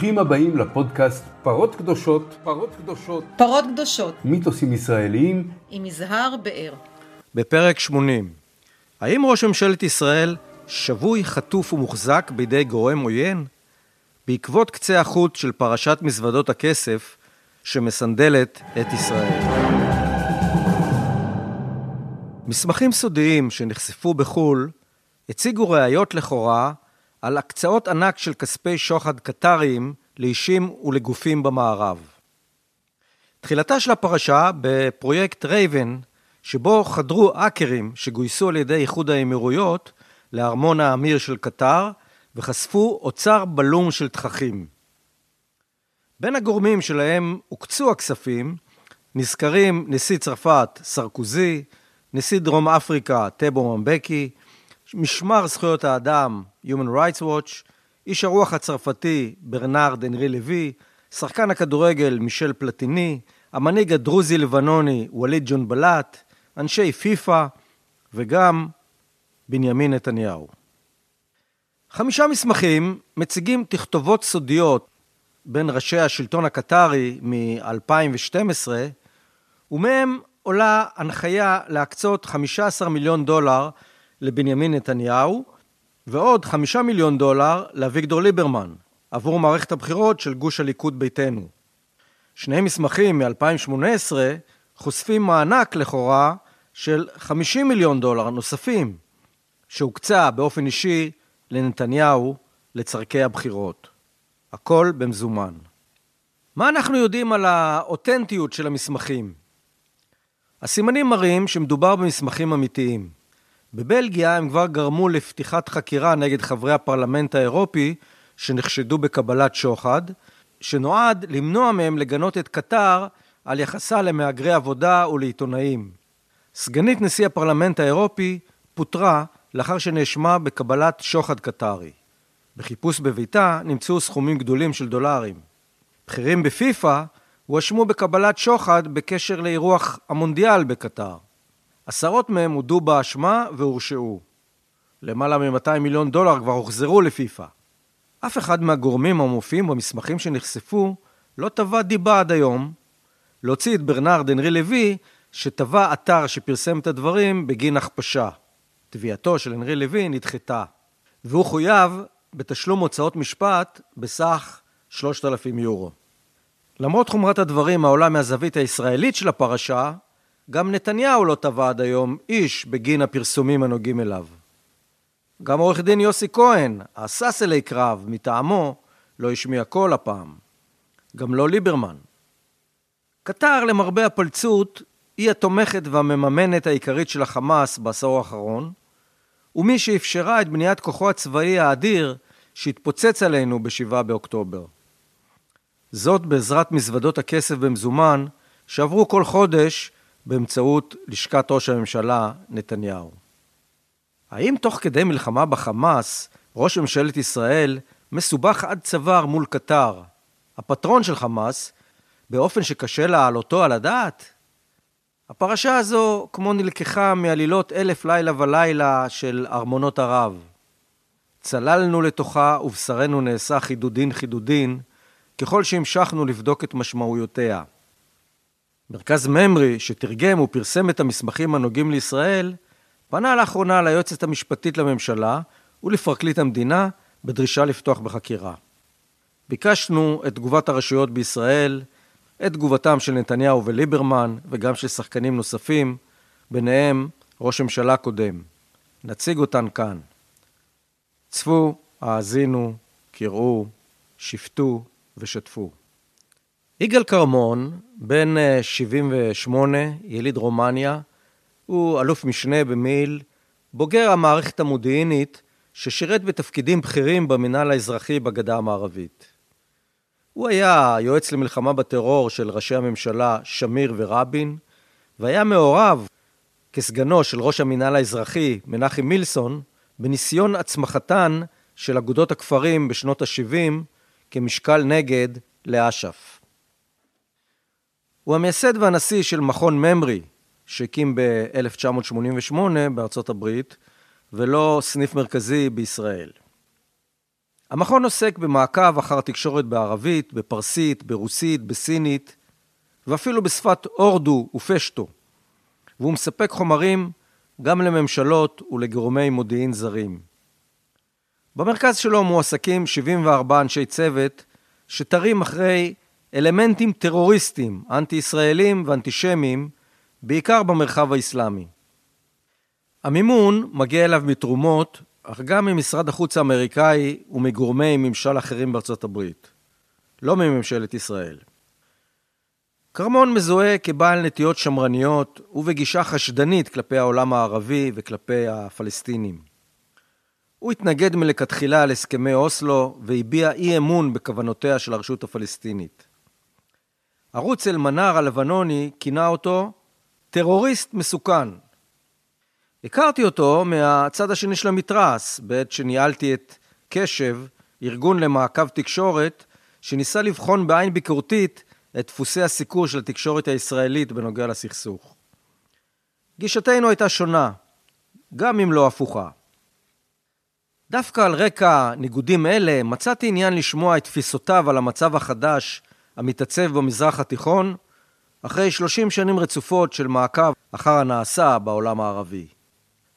[0.00, 6.74] ברוכים הבאים לפודקאסט פרות קדושות, פרות קדושות, פרות קדושות, מיתוסים ישראליים, עם יזהר באר.
[7.34, 8.32] בפרק 80
[9.00, 10.36] האם ראש ממשלת ישראל
[10.66, 13.44] שבוי, חטוף ומוחזק בידי גורם עוין?
[14.26, 17.16] בעקבות קצה החוט של פרשת מזוודות הכסף
[17.64, 19.40] שמסנדלת את ישראל.
[22.46, 24.70] מסמכים סודיים שנחשפו בחו"ל
[25.28, 26.72] הציגו ראיות לכאורה
[27.22, 31.98] על הקצאות ענק של כספי שוחד קטריים לאישים ולגופים במערב.
[33.40, 35.98] תחילתה של הפרשה בפרויקט רייבן,
[36.42, 39.92] שבו חדרו האקרים שגויסו על ידי איחוד האמירויות
[40.32, 41.90] לארמון האמיר של קטר
[42.36, 44.66] וחשפו אוצר בלום של תככים.
[46.20, 48.56] בין הגורמים שלהם הוקצו הכספים
[49.14, 51.64] נזכרים נשיא צרפת סרקוזי,
[52.14, 54.30] נשיא דרום אפריקה טבו ממבקי,
[54.94, 57.70] משמר זכויות האדם Human Rights Watch,
[58.06, 60.72] איש הרוח הצרפתי ברנרד אנרי לוי,
[61.10, 63.20] שחקן הכדורגל מישל פלטיני,
[63.52, 67.46] המנהיג הדרוזי-לבנוני ווליד ג'ון בלאט, אנשי פיפ"א
[68.14, 68.68] וגם
[69.48, 70.48] בנימין נתניהו.
[71.90, 74.88] חמישה מסמכים מציגים תכתובות סודיות
[75.44, 78.68] בין ראשי השלטון הקטרי מ-2012,
[79.70, 83.70] ומהם עולה הנחיה להקצות 15 מיליון דולר
[84.20, 85.44] לבנימין נתניהו,
[86.06, 88.74] ועוד 5 מיליון דולר לאביגדור ליברמן,
[89.10, 91.48] עבור מערכת הבחירות של גוש הליכוד ביתנו.
[92.34, 94.12] שני מסמכים מ-2018
[94.76, 96.34] חושפים מענק לכאורה
[96.74, 98.96] של 50 מיליון דולר נוספים,
[99.68, 101.10] שהוקצה באופן אישי
[101.50, 102.36] לנתניהו
[102.74, 103.88] לצורכי הבחירות.
[104.52, 105.54] הכל במזומן.
[106.56, 109.34] מה אנחנו יודעים על האותנטיות של המסמכים?
[110.62, 113.19] הסימנים מראים שמדובר במסמכים אמיתיים.
[113.74, 117.94] בבלגיה הם כבר גרמו לפתיחת חקירה נגד חברי הפרלמנט האירופי
[118.36, 120.02] שנחשדו בקבלת שוחד,
[120.60, 123.06] שנועד למנוע מהם לגנות את קטר
[123.44, 125.90] על יחסה למהגרי עבודה ולעיתונאים.
[126.54, 128.38] סגנית נשיא הפרלמנט האירופי
[128.74, 129.24] פוטרה
[129.54, 131.90] לאחר שנאשמה בקבלת שוחד קטרי.
[132.56, 135.40] בחיפוש בביתה נמצאו סכומים גדולים של דולרים.
[136.08, 137.04] בכירים בפיפ"א
[137.46, 141.16] הואשמו בקבלת שוחד בקשר לאירוח המונדיאל בקטר.
[141.86, 144.20] עשרות מהם הודו באשמה והורשעו.
[145.02, 147.46] למעלה מ-200 מיליון דולר כבר הוחזרו לפיפ"א.
[148.20, 150.96] אף אחד מהגורמים המופיעים במסמכים שנחשפו
[151.38, 152.72] לא תבע דיבה עד היום.
[153.42, 154.96] להוציא את ברנרד אנרי לוי,
[155.32, 158.28] שתבע אתר שפרסם את הדברים בגין הכפשה.
[158.90, 160.64] תביעתו של הנרי לוי נדחתה,
[161.24, 162.02] והוא חויב
[162.34, 165.90] בתשלום הוצאות משפט בסך 3,000 יורו.
[166.80, 169.92] למרות חומרת הדברים העולה מהזווית הישראלית של הפרשה,
[170.50, 174.26] גם נתניהו לא תבע עד היום איש בגין הפרסומים הנוגעים אליו.
[175.42, 178.74] גם עורך דין יוסי כהן, השש אלי קרב מטעמו,
[179.18, 180.34] לא השמיע קול הפעם.
[181.16, 181.96] גם לא ליברמן.
[183.22, 184.82] קטר, למרבה הפלצות,
[185.16, 188.72] היא התומכת והמממנת העיקרית של החמאס בעשור האחרון,
[189.56, 192.16] ומי שאפשרה את בניית כוחו הצבאי האדיר
[192.54, 194.64] שהתפוצץ עלינו ב-7 באוקטובר.
[195.92, 198.26] זאת בעזרת מזוודות הכסף במזומן
[198.66, 199.92] שעברו כל חודש
[200.26, 203.10] באמצעות לשכת ראש הממשלה נתניהו.
[204.30, 207.78] האם תוך כדי מלחמה בחמאס, ראש ממשלת ישראל
[208.12, 210.02] מסובך עד צוואר מול קטר,
[210.58, 211.72] הפטרון של חמאס,
[212.30, 214.24] באופן שקשה להעלותו על הדעת?
[215.30, 220.44] הפרשה הזו כמו נלקחה מעלילות אלף לילה ולילה של ארמונות ערב.
[221.40, 224.80] צללנו לתוכה ובשרנו נעשה חידודין חידודין,
[225.38, 227.62] ככל שהמשכנו לבדוק את משמעויותיה.
[228.90, 232.54] מרכז ממרי, שתרגם ופרסם את המסמכים הנוגעים לישראל,
[233.08, 235.40] פנה לאחרונה ליועצת המשפטית לממשלה
[235.84, 236.88] ולפרקליט המדינה
[237.24, 238.54] בדרישה לפתוח בחקירה.
[239.48, 241.82] ביקשנו את תגובת הרשויות בישראל,
[242.46, 245.96] את תגובתם של נתניהו וליברמן וגם של שחקנים נוספים,
[246.50, 247.08] ביניהם
[247.40, 248.42] ראש ממשלה קודם.
[249.04, 249.98] נציג אותן כאן.
[251.28, 252.74] צפו, האזינו,
[253.10, 253.66] קראו,
[254.18, 254.84] שפטו
[255.16, 255.70] ושתפו.
[256.82, 261.00] יגאל כרמון, בן 78, אה, יליד רומניה,
[261.66, 263.20] הוא אלוף משנה במיל',
[263.74, 265.42] בוגר המערכת המודיעינית,
[265.72, 269.26] ששירת בתפקידים בכירים במינהל האזרחי בגדה המערבית.
[270.32, 274.56] הוא היה יועץ למלחמה בטרור של ראשי הממשלה שמיר ורבין,
[275.18, 276.06] והיה מעורב
[276.72, 279.60] כסגנו של ראש המינהל האזרחי מנחם מילסון
[279.98, 281.40] בניסיון הצמחתן
[281.76, 283.72] של אגודות הכפרים בשנות ה-70
[284.30, 285.28] כמשקל נגד
[285.66, 286.29] לאש"ף.
[288.30, 290.22] הוא המייסד והנשיא של מכון ממרי,
[290.66, 292.54] שהקים ב-1988
[292.94, 293.76] בארצות הברית,
[294.32, 296.30] ולא סניף מרכזי בישראל.
[297.70, 302.36] המכון עוסק במעקב אחר תקשורת בערבית, בפרסית, ברוסית, בסינית,
[303.06, 305.06] ואפילו בשפת הורדו ופשטו,
[306.00, 307.10] והוא מספק חומרים
[307.62, 310.20] גם לממשלות ולגורמי מודיעין זרים.
[311.56, 314.44] במרכז שלו מועסקים 74 אנשי צוות
[314.88, 315.94] שתרים אחרי
[316.34, 319.68] אלמנטים טרוריסטיים, אנטי-ישראלים ואנטישמיים,
[320.22, 321.66] בעיקר במרחב האסלאמי.
[323.04, 329.50] המימון מגיע אליו מתרומות, אך גם ממשרד החוץ האמריקאי ומגורמי ממשל אחרים בארצות הברית,
[330.22, 331.38] לא מממשלת ישראל.
[332.94, 339.38] כרמון מזוהה כבעל נטיות שמרניות ובגישה חשדנית כלפי העולם הערבי וכלפי הפלסטינים.
[340.58, 346.09] הוא התנגד מלכתחילה להסכמי אוסלו והביע אי אמון בכוונותיה של הרשות הפלסטינית.
[347.32, 349.72] ערוץ אל-מנאר הלבנוני כינה אותו
[350.30, 351.48] טרוריסט מסוכן.
[352.84, 356.54] הכרתי אותו מהצד השני של המתרס, בעת שניהלתי את
[356.88, 357.38] קשב,
[357.82, 359.44] ארגון למעקב תקשורת,
[359.80, 361.64] שניסה לבחון בעין ביקורתית
[361.98, 365.16] את דפוסי הסיקור של התקשורת הישראלית בנוגע לסכסוך.
[366.38, 367.52] גישתנו הייתה שונה,
[368.36, 369.28] גם אם לא הפוכה.
[370.90, 375.82] דווקא על רקע ניגודים אלה מצאתי עניין לשמוע את תפיסותיו על המצב החדש
[376.20, 377.76] המתעצב במזרח התיכון,
[378.42, 382.46] אחרי 30 שנים רצופות של מעקב אחר הנעשה בעולם הערבי.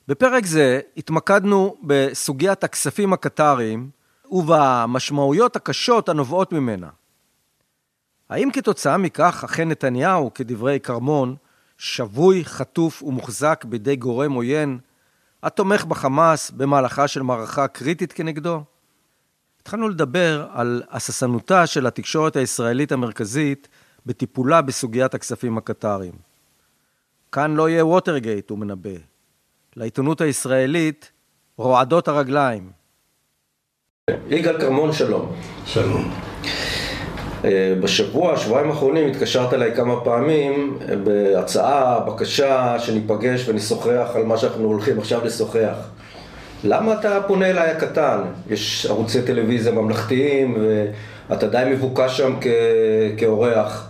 [0.08, 3.90] בפרק זה התמקדנו בסוגיית הכספים הקטריים
[4.32, 6.90] ובמשמעויות הקשות הנובעות ממנה.
[8.30, 11.36] האם כתוצאה מכך אכן נתניהו, כדברי כרמון,
[11.78, 14.80] שבוי, חטוף ומוחזק בידי גורם עוין,
[15.44, 18.64] התומך בחמאס במהלכה של מערכה קריטית כנגדו?
[19.64, 23.68] התחלנו לדבר על הססנותה של התקשורת הישראלית המרכזית
[24.06, 26.14] בטיפולה בסוגיית הכספים הקטריים.
[27.32, 28.90] כאן לא יהיה ווטרגייט, הוא מנבא.
[29.76, 31.12] לעיתונות הישראלית
[31.58, 32.72] רועדות הרגליים.
[34.30, 35.36] יגאל כרמון, שלום.
[35.66, 36.14] שלום.
[37.46, 44.38] אה, בשבוע, שבועיים האחרונים התקשרת אליי כמה פעמים אה, בהצעה, בקשה, שניפגש ונשוחח על מה
[44.38, 45.93] שאנחנו הולכים עכשיו לשוחח.
[46.64, 48.20] למה אתה פונה אליי הקטן?
[48.50, 50.58] יש ערוצי טלוויזיה ממלכתיים
[51.30, 52.48] ואתה די מבוקש שם כ...
[53.18, 53.90] כאורח.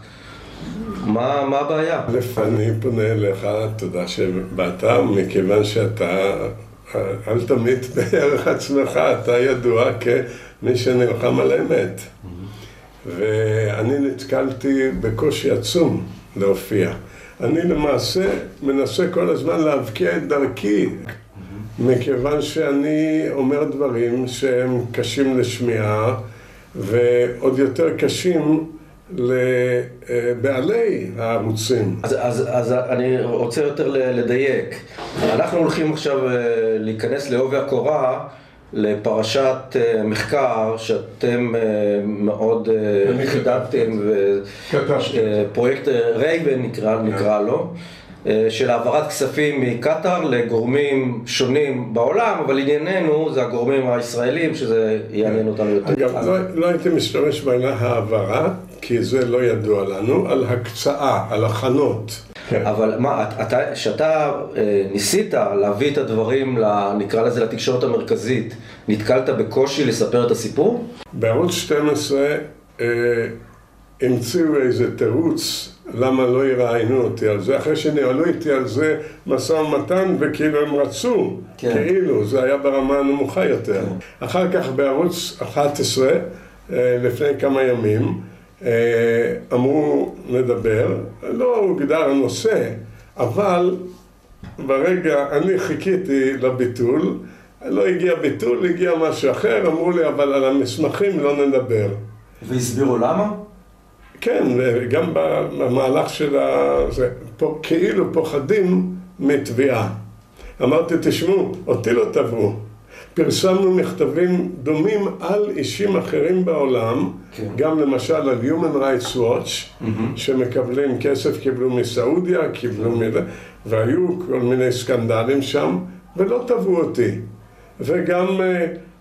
[1.06, 2.02] מה, מה הבעיה?
[2.08, 3.48] א', אני פונה אליך,
[3.78, 6.34] תודה שבאת, מכיוון שאתה,
[7.28, 12.02] אל תמיט בערך עצמך, אתה ידוע כמי שנלחם על אמת.
[13.06, 16.06] ואני נתקלתי בקושי עצום
[16.36, 16.94] להופיע.
[17.42, 18.30] אני למעשה
[18.62, 20.90] מנסה כל הזמן להבקיע את דרכי,
[21.80, 26.16] מכיוון שאני אומר דברים שהם קשים לשמיעה,
[26.76, 28.72] ועוד יותר קשים
[29.16, 32.00] לבעלי הערוצים.
[32.04, 34.76] אז, אז, אז אני רוצה יותר לדייק.
[35.24, 36.34] אנחנו הולכים עכשיו אה,
[36.80, 38.28] להיכנס לעובי הקורה
[38.74, 41.62] לפרשת אה, מחקר שאתם אה,
[42.06, 42.70] מאוד
[43.26, 44.00] חידדתם,
[45.54, 47.74] פרויקט רייבן נקרא, נקרא לו.
[48.50, 55.70] של העברת כספים מקטאר לגורמים שונים בעולם, אבל ענייננו זה הגורמים הישראלים, שזה יעניין אותנו
[55.70, 55.94] יותר.
[55.94, 61.46] אגב, לא, לא הייתי משתמש בעניין העברה, כי זה לא ידוע לנו, על הקצאה, על
[61.46, 62.22] הכנות.
[62.50, 62.66] כן.
[62.66, 66.58] אבל מה, אתה, כשאתה אה, ניסית להביא את הדברים,
[66.98, 68.56] נקרא לזה לתקשורת המרכזית,
[68.88, 70.86] נתקלת בקושי לספר את הסיפור?
[71.14, 72.20] בערוץ 12
[72.82, 72.86] אה,
[74.02, 79.54] המציאו איזה תירוץ למה לא יראיינו אותי על זה, אחרי שניהלו איתי על זה משא
[79.54, 81.74] ומתן וכאילו הם רצו, כן.
[81.74, 83.82] כאילו, זה היה ברמה הנמוכה יותר.
[83.82, 84.26] כן.
[84.26, 86.18] אחר כך בערוץ 11, אה,
[87.04, 88.22] לפני כמה ימים,
[88.66, 92.70] אה, אמרו נדבר, לא הוגדר הנושא,
[93.18, 93.76] אבל
[94.66, 97.18] ברגע, אני חיכיתי לביטול,
[97.66, 101.88] לא הגיע ביטול, הגיע משהו אחר, אמרו לי, אבל על המסמכים לא נדבר.
[102.48, 103.32] והסבירו למה?
[104.24, 104.48] כן,
[104.90, 105.14] גם
[105.58, 106.78] במהלך של ה...
[106.90, 109.90] זה, פה, כאילו פוחדים מתביעה.
[110.64, 112.56] אמרתי, תשמעו, אותי לא תבעו.
[113.14, 117.48] פרסמנו מכתבים דומים על אישים אחרים בעולם, כן.
[117.56, 119.86] גם למשל על Human Rights Watch, mm-hmm.
[120.16, 122.98] שמקבלים כסף, קיבלו מסעודיה, קיבלו כן.
[122.98, 123.22] מזה,
[123.66, 125.78] והיו כל מיני סקנדלים שם,
[126.18, 127.12] ולא תבעו אותי.
[127.80, 128.42] וגם...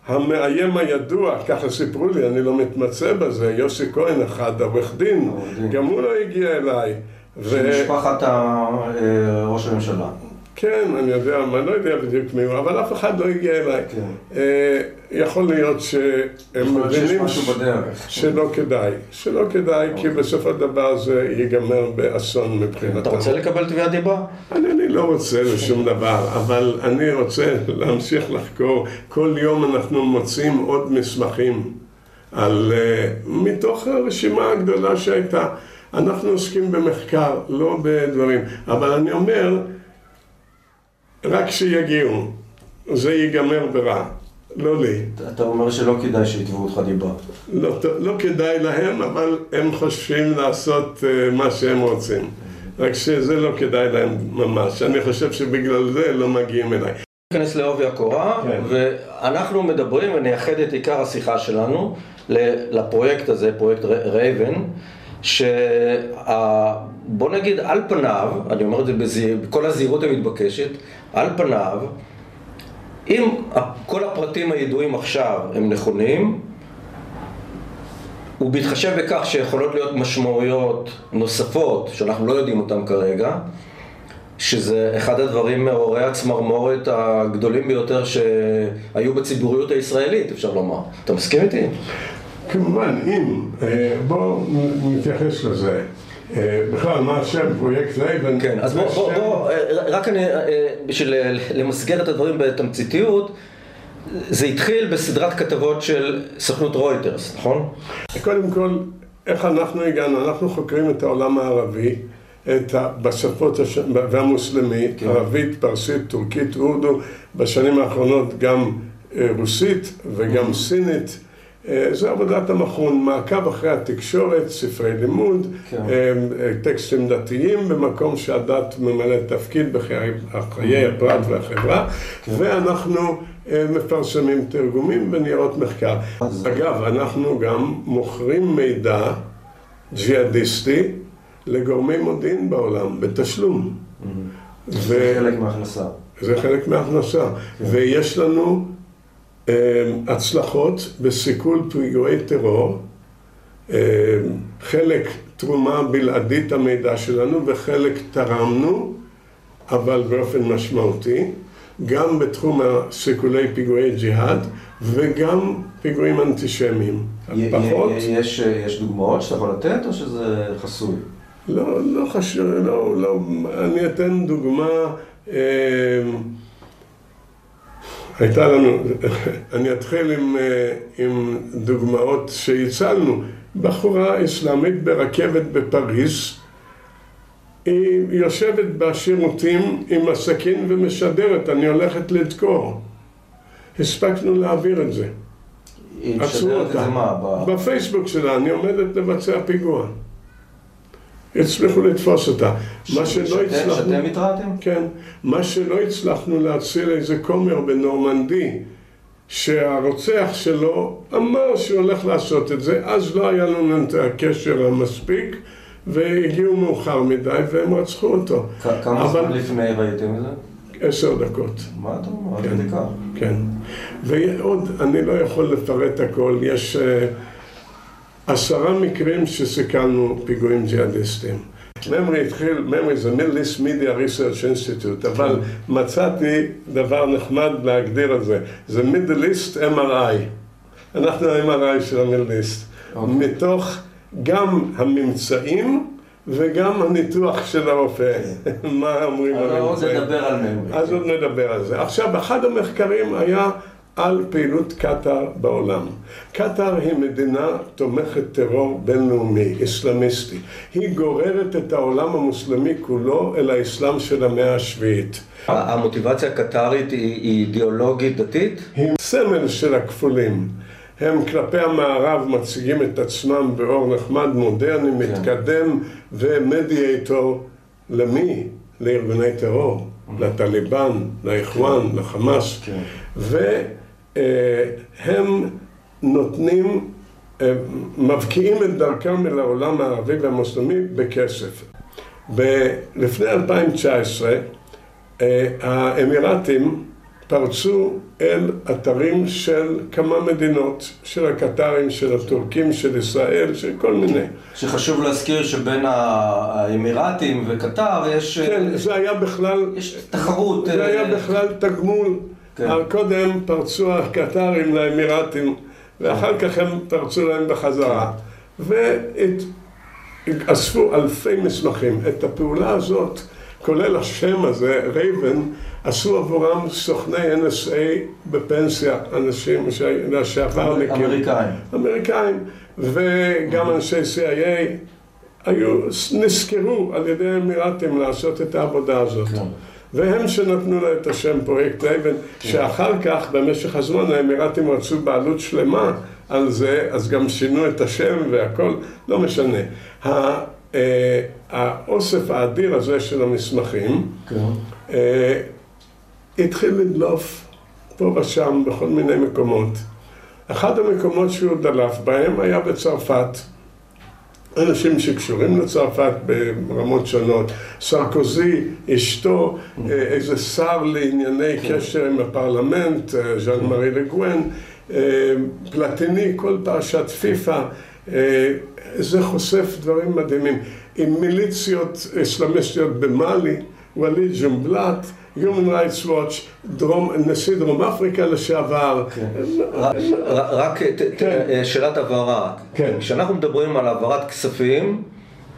[0.06, 5.30] המאיים הידוע, ככה סיפרו לי, אני לא מתמצא בזה, יוסי כהן אחד, העורך דין,
[5.70, 6.94] גם הוא לא הגיע אליי.
[7.42, 7.70] של ו...
[7.70, 8.22] משפחת.
[8.22, 10.08] אה, ראש הממשלה.
[10.56, 13.82] כן, אני יודע, אני לא יודע בדיוק מי הוא, אבל אף אחד לא הגיע אליי.
[13.88, 14.36] כן.
[14.36, 14.80] אה,
[15.10, 17.20] יכול להיות שהם מבינים
[17.54, 18.10] בדרך.
[18.10, 18.92] שלא כדאי.
[19.10, 22.98] שלא כדאי, כי בסופו של דבר זה ייגמר באסון מבחינתם.
[22.98, 24.24] אתה רוצה לקבל תביעת דיבה?
[24.52, 28.86] אני, אני לא רוצה לשום דבר, אבל אני רוצה להמשיך לחקור.
[29.08, 31.72] כל יום אנחנו מוצאים עוד מסמכים
[32.32, 35.48] על, uh, מתוך הרשימה הגדולה שהייתה.
[35.94, 38.40] אנחנו עוסקים במחקר, לא בדברים.
[38.68, 39.58] אבל אני אומר,
[41.24, 42.30] רק שיגיעו,
[42.94, 44.04] זה ייגמר ברע.
[44.56, 45.02] לא לי.
[45.34, 47.10] אתה אומר שלא כדאי שיתבעו אותך דיבה.
[47.52, 52.30] לא, לא כדאי להם, אבל הם חושבים לעשות uh, מה שהם רוצים.
[52.78, 54.82] רק שזה לא כדאי להם ממש.
[54.82, 56.92] אני חושב שבגלל זה לא מגיעים אליי.
[57.32, 58.60] ניכנס לעובי הקורה, כן.
[58.68, 61.96] ואנחנו מדברים ונייחד את עיקר השיחה שלנו
[62.70, 64.54] לפרויקט הזה, פרויקט רייבן,
[65.22, 65.60] שבוא
[67.32, 70.70] נגיד על פניו, אני אומר את זה בזהיר, בכל הזהירות המתבקשת,
[71.12, 71.78] על פניו,
[73.08, 73.28] אם
[73.86, 76.40] כל הפרטים הידועים עכשיו הם נכונים,
[78.40, 83.36] ובהתחשב בכך שיכולות להיות משמעויות נוספות שאנחנו לא יודעים אותן כרגע,
[84.38, 90.80] שזה אחד הדברים מעוררי הצמרמורת הגדולים ביותר שהיו בציבוריות הישראלית, אפשר לומר.
[91.04, 91.66] אתה מסכים איתי?
[92.50, 94.44] כמובן, אם, אה, בואו
[94.84, 95.82] נתייחס לזה.
[96.74, 98.40] בכלל, מה השם פרויקט Raven?
[98.40, 99.56] כן, אז בוא, בוא, בוא, אה,
[99.88, 101.14] רק אני, אה, בשביל
[101.54, 103.32] למסגר את הדברים בתמציתיות,
[104.28, 107.68] זה התחיל בסדרת כתבות של סוכנות רויטרס, נכון?
[108.22, 108.78] קודם כל,
[109.26, 110.28] איך אנחנו הגענו?
[110.28, 111.94] אנחנו חוקרים את העולם הערבי,
[112.48, 112.88] את ה...
[113.02, 113.78] בשפות הש...
[113.92, 115.08] והמוסלמי, כן.
[115.08, 117.00] ערבית, פרסית, טורקית, אורדו,
[117.36, 118.72] בשנים האחרונות גם
[119.16, 121.18] אה, רוסית וגם סינית.
[121.68, 125.76] אה, זה עבודת המכון, מעקב אחרי התקשורת, ספרי לימוד, כן.
[125.88, 130.10] אה, אה, טקסטים דתיים במקום שהדת ממלאת תפקיד בחיי
[130.50, 131.88] חיי הפרט והחברה,
[132.38, 133.00] ואנחנו
[133.50, 135.96] אה, מפרסמים תרגומים וניירות מחקר.
[136.20, 139.12] אז- אגב, אנחנו גם מוכרים מידע
[139.94, 140.82] ג'יהאדיסטי
[141.46, 143.74] לגורמי מודיעין בעולם, בתשלום.
[144.68, 145.84] ו- חלק מההכנסה.
[146.20, 147.24] זה חלק מההכנסה.
[147.60, 148.66] ויש לנו
[150.08, 152.78] הצלחות בסיכול פיגועי טרור,
[153.70, 153.78] אה,
[154.60, 158.94] חלק תרומה בלעדית המידע שלנו וחלק תרמנו,
[159.70, 161.30] אבל באופן משמעותי,
[161.86, 164.46] גם בתחום הסיכולי פיגועי ג'יהאד
[164.82, 167.06] וגם פיגועים אנטישמיים.
[167.50, 170.94] פחות, יש, יש דוגמאות שאתה יכול לתת או שזה חסוי?
[171.48, 173.18] לא, לא חשוב, לא, לא,
[173.58, 174.68] אני אתן דוגמה,
[175.32, 176.02] אה,
[178.22, 178.78] הייתה לנו,
[179.52, 183.22] אני אתחיל עם, אה, עם דוגמאות שהצלנו.
[183.56, 186.34] בחורה אסלאמית ברכבת בפריז,
[187.64, 192.80] היא יושבת בשירותים עם הסכין ומשדרת, אני הולכת לדקור.
[193.78, 195.08] הספקנו להעביר את זה.
[196.02, 196.72] היא משדרת את.
[196.72, 197.44] זה מה?
[197.46, 199.86] בפייסבוק שלה, אני עומדת לבצע פיגוע.
[201.36, 202.54] הצליחו לתפוס אותה.
[202.94, 203.74] מה שלא הצלחנו...
[203.74, 204.48] שאתם התרעתם?
[204.60, 204.82] כן.
[205.24, 208.58] מה שלא הצלחנו להציל איזה כומר בנורמנדי,
[209.28, 215.36] שהרוצח שלו אמר שהוא הולך לעשות את זה, אז לא היה לנו את הקשר המספיק,
[215.86, 218.46] והגיעו מאוחר מדי והם רצחו אותו.
[218.84, 220.28] כמה זמן לפני ראיתם את זה?
[220.80, 221.60] עשר דקות.
[221.80, 222.42] מה אתה אומר?
[222.42, 222.76] כן.
[223.14, 223.34] כן.
[224.04, 227.06] ועוד, אני לא יכול לפרט הכל, יש אה,
[228.26, 231.38] עשרה מקרים שסיכלנו פיגועים ג'יהאדיסטיים.
[231.90, 235.36] ממרי התחיל, ממרי זה East Media Research Institute, אבל
[235.68, 240.16] מצאתי דבר נחמד להגדיר את זה, זה East MRI.
[240.94, 241.98] אנחנו ה-MRI של
[242.28, 242.64] East.
[242.96, 243.14] אוקיי.
[243.14, 243.76] מתוך
[244.22, 245.86] גם הממצאים
[246.26, 248.18] וגם הניתוח של הרופא.
[248.80, 250.02] מה אומרים אבל עוד הממצאים.
[250.02, 250.78] נדבר על ממרי.
[250.78, 251.80] אז עוד נדבר על זה.
[251.80, 253.50] עכשיו, אחד המחקרים היה
[253.96, 255.86] על פעילות קטאר בעולם.
[256.32, 260.36] קטאר היא מדינה תומכת טרור בינלאומי, אסלאמיסטי.
[260.74, 265.20] היא גוררת את העולם המוסלמי כולו אל האסלאם של המאה השביעית.
[265.48, 268.60] המוטיבציה הקטרית היא אידיאולוגית דתית?
[268.76, 270.48] היא סמל של הכפולים.
[271.00, 275.82] הם כלפי המערב מציגים את עצמם באור נחמד, מודרני, מתקדם
[276.12, 277.46] ומדיאטור
[277.90, 278.46] למי?
[278.80, 279.86] לארגוני טרור,
[280.18, 280.92] לטליבן,
[281.24, 282.60] לאיחואן, לחמאס.
[282.64, 282.82] כן.
[284.16, 285.50] והם
[286.02, 286.90] נותנים,
[287.40, 287.52] אה,
[287.98, 291.64] מבקיעים את דרכם אל העולם הערבי והמוסלמי בכסף.
[292.34, 294.36] ב- לפני 2019
[295.20, 296.84] אה, האמירתים
[297.28, 304.24] פרצו אל אתרים של כמה מדינות, של הקטרים, של הטורקים, של ישראל, של כל מיני.
[304.54, 308.38] שחשוב להזכיר שבין האמירתים וקטר יש...
[308.38, 309.66] כן, זה היה בכלל...
[309.76, 310.66] יש תחרות.
[310.66, 312.16] זה היה בכלל תגמול.
[312.56, 312.68] כן.
[312.90, 315.54] קודם פרצו הקטרים לאמירתים,
[316.00, 318.12] ואחר כך הם פרצו להם בחזרה.
[320.26, 322.00] ואספו אלפי מסמכים.
[322.08, 323.20] את הפעולה הזאת,
[323.62, 325.42] כולל השם הזה, רייבן,
[325.84, 329.66] עשו עבורם סוכני NSA בפנסיה, אנשים
[330.10, 330.94] לשעבר מכיר.
[330.94, 331.50] אמריקאים.
[331.74, 332.38] אמריקאים,
[332.78, 334.70] וגם אנשי CIA
[335.44, 335.80] היו,
[336.12, 339.28] נזכרו על ידי האמירתים לעשות את העבודה הזאת.
[339.28, 339.42] כן.
[339.94, 345.92] והם שנתנו לה את השם פרויקט רייבן, שאחר כך, במשך הזמן, האמירתים רצו בעלות שלמה
[346.28, 348.74] על זה, אז גם שינו את השם והכל,
[349.08, 349.58] לא משנה.
[350.04, 351.20] אה,
[351.50, 354.36] האוסף האדיר הזה של המסמכים, כן.
[354.90, 355.42] אה,
[356.38, 357.44] התחיל לדלוף
[357.96, 359.78] פה ושם בכל מיני מקומות.
[360.48, 363.38] אחד המקומות שהוא דלף בהם היה בצרפת.
[364.56, 366.12] אנשים שקשורים לצרפת
[366.66, 367.52] ברמות שונות.
[367.80, 368.60] סרקוזי,
[368.94, 369.58] אשתו,
[369.90, 374.40] אה, איזה שר לענייני קשר עם הפרלמנט, אה, ז'אן מארי לגואן,
[374.90, 375.34] אה,
[375.70, 377.62] פלטיני, כל פרשת פיפ"א,
[378.96, 380.58] זה חושף דברים מדהימים.
[380.96, 383.56] עם מיליציות אסלאמיסטיות במאלי,
[383.96, 386.34] ווליד ג'ומבלט, Human Rights Watch,
[386.66, 389.06] דרום, נשיא דרום אפריקה לשעבר.
[389.74, 389.92] ר-
[390.56, 390.78] רק
[391.18, 391.64] כן.
[391.64, 392.52] שאלת הבהרה.
[392.74, 392.92] כן.
[393.00, 395.02] כשאנחנו מדברים על העברת כספים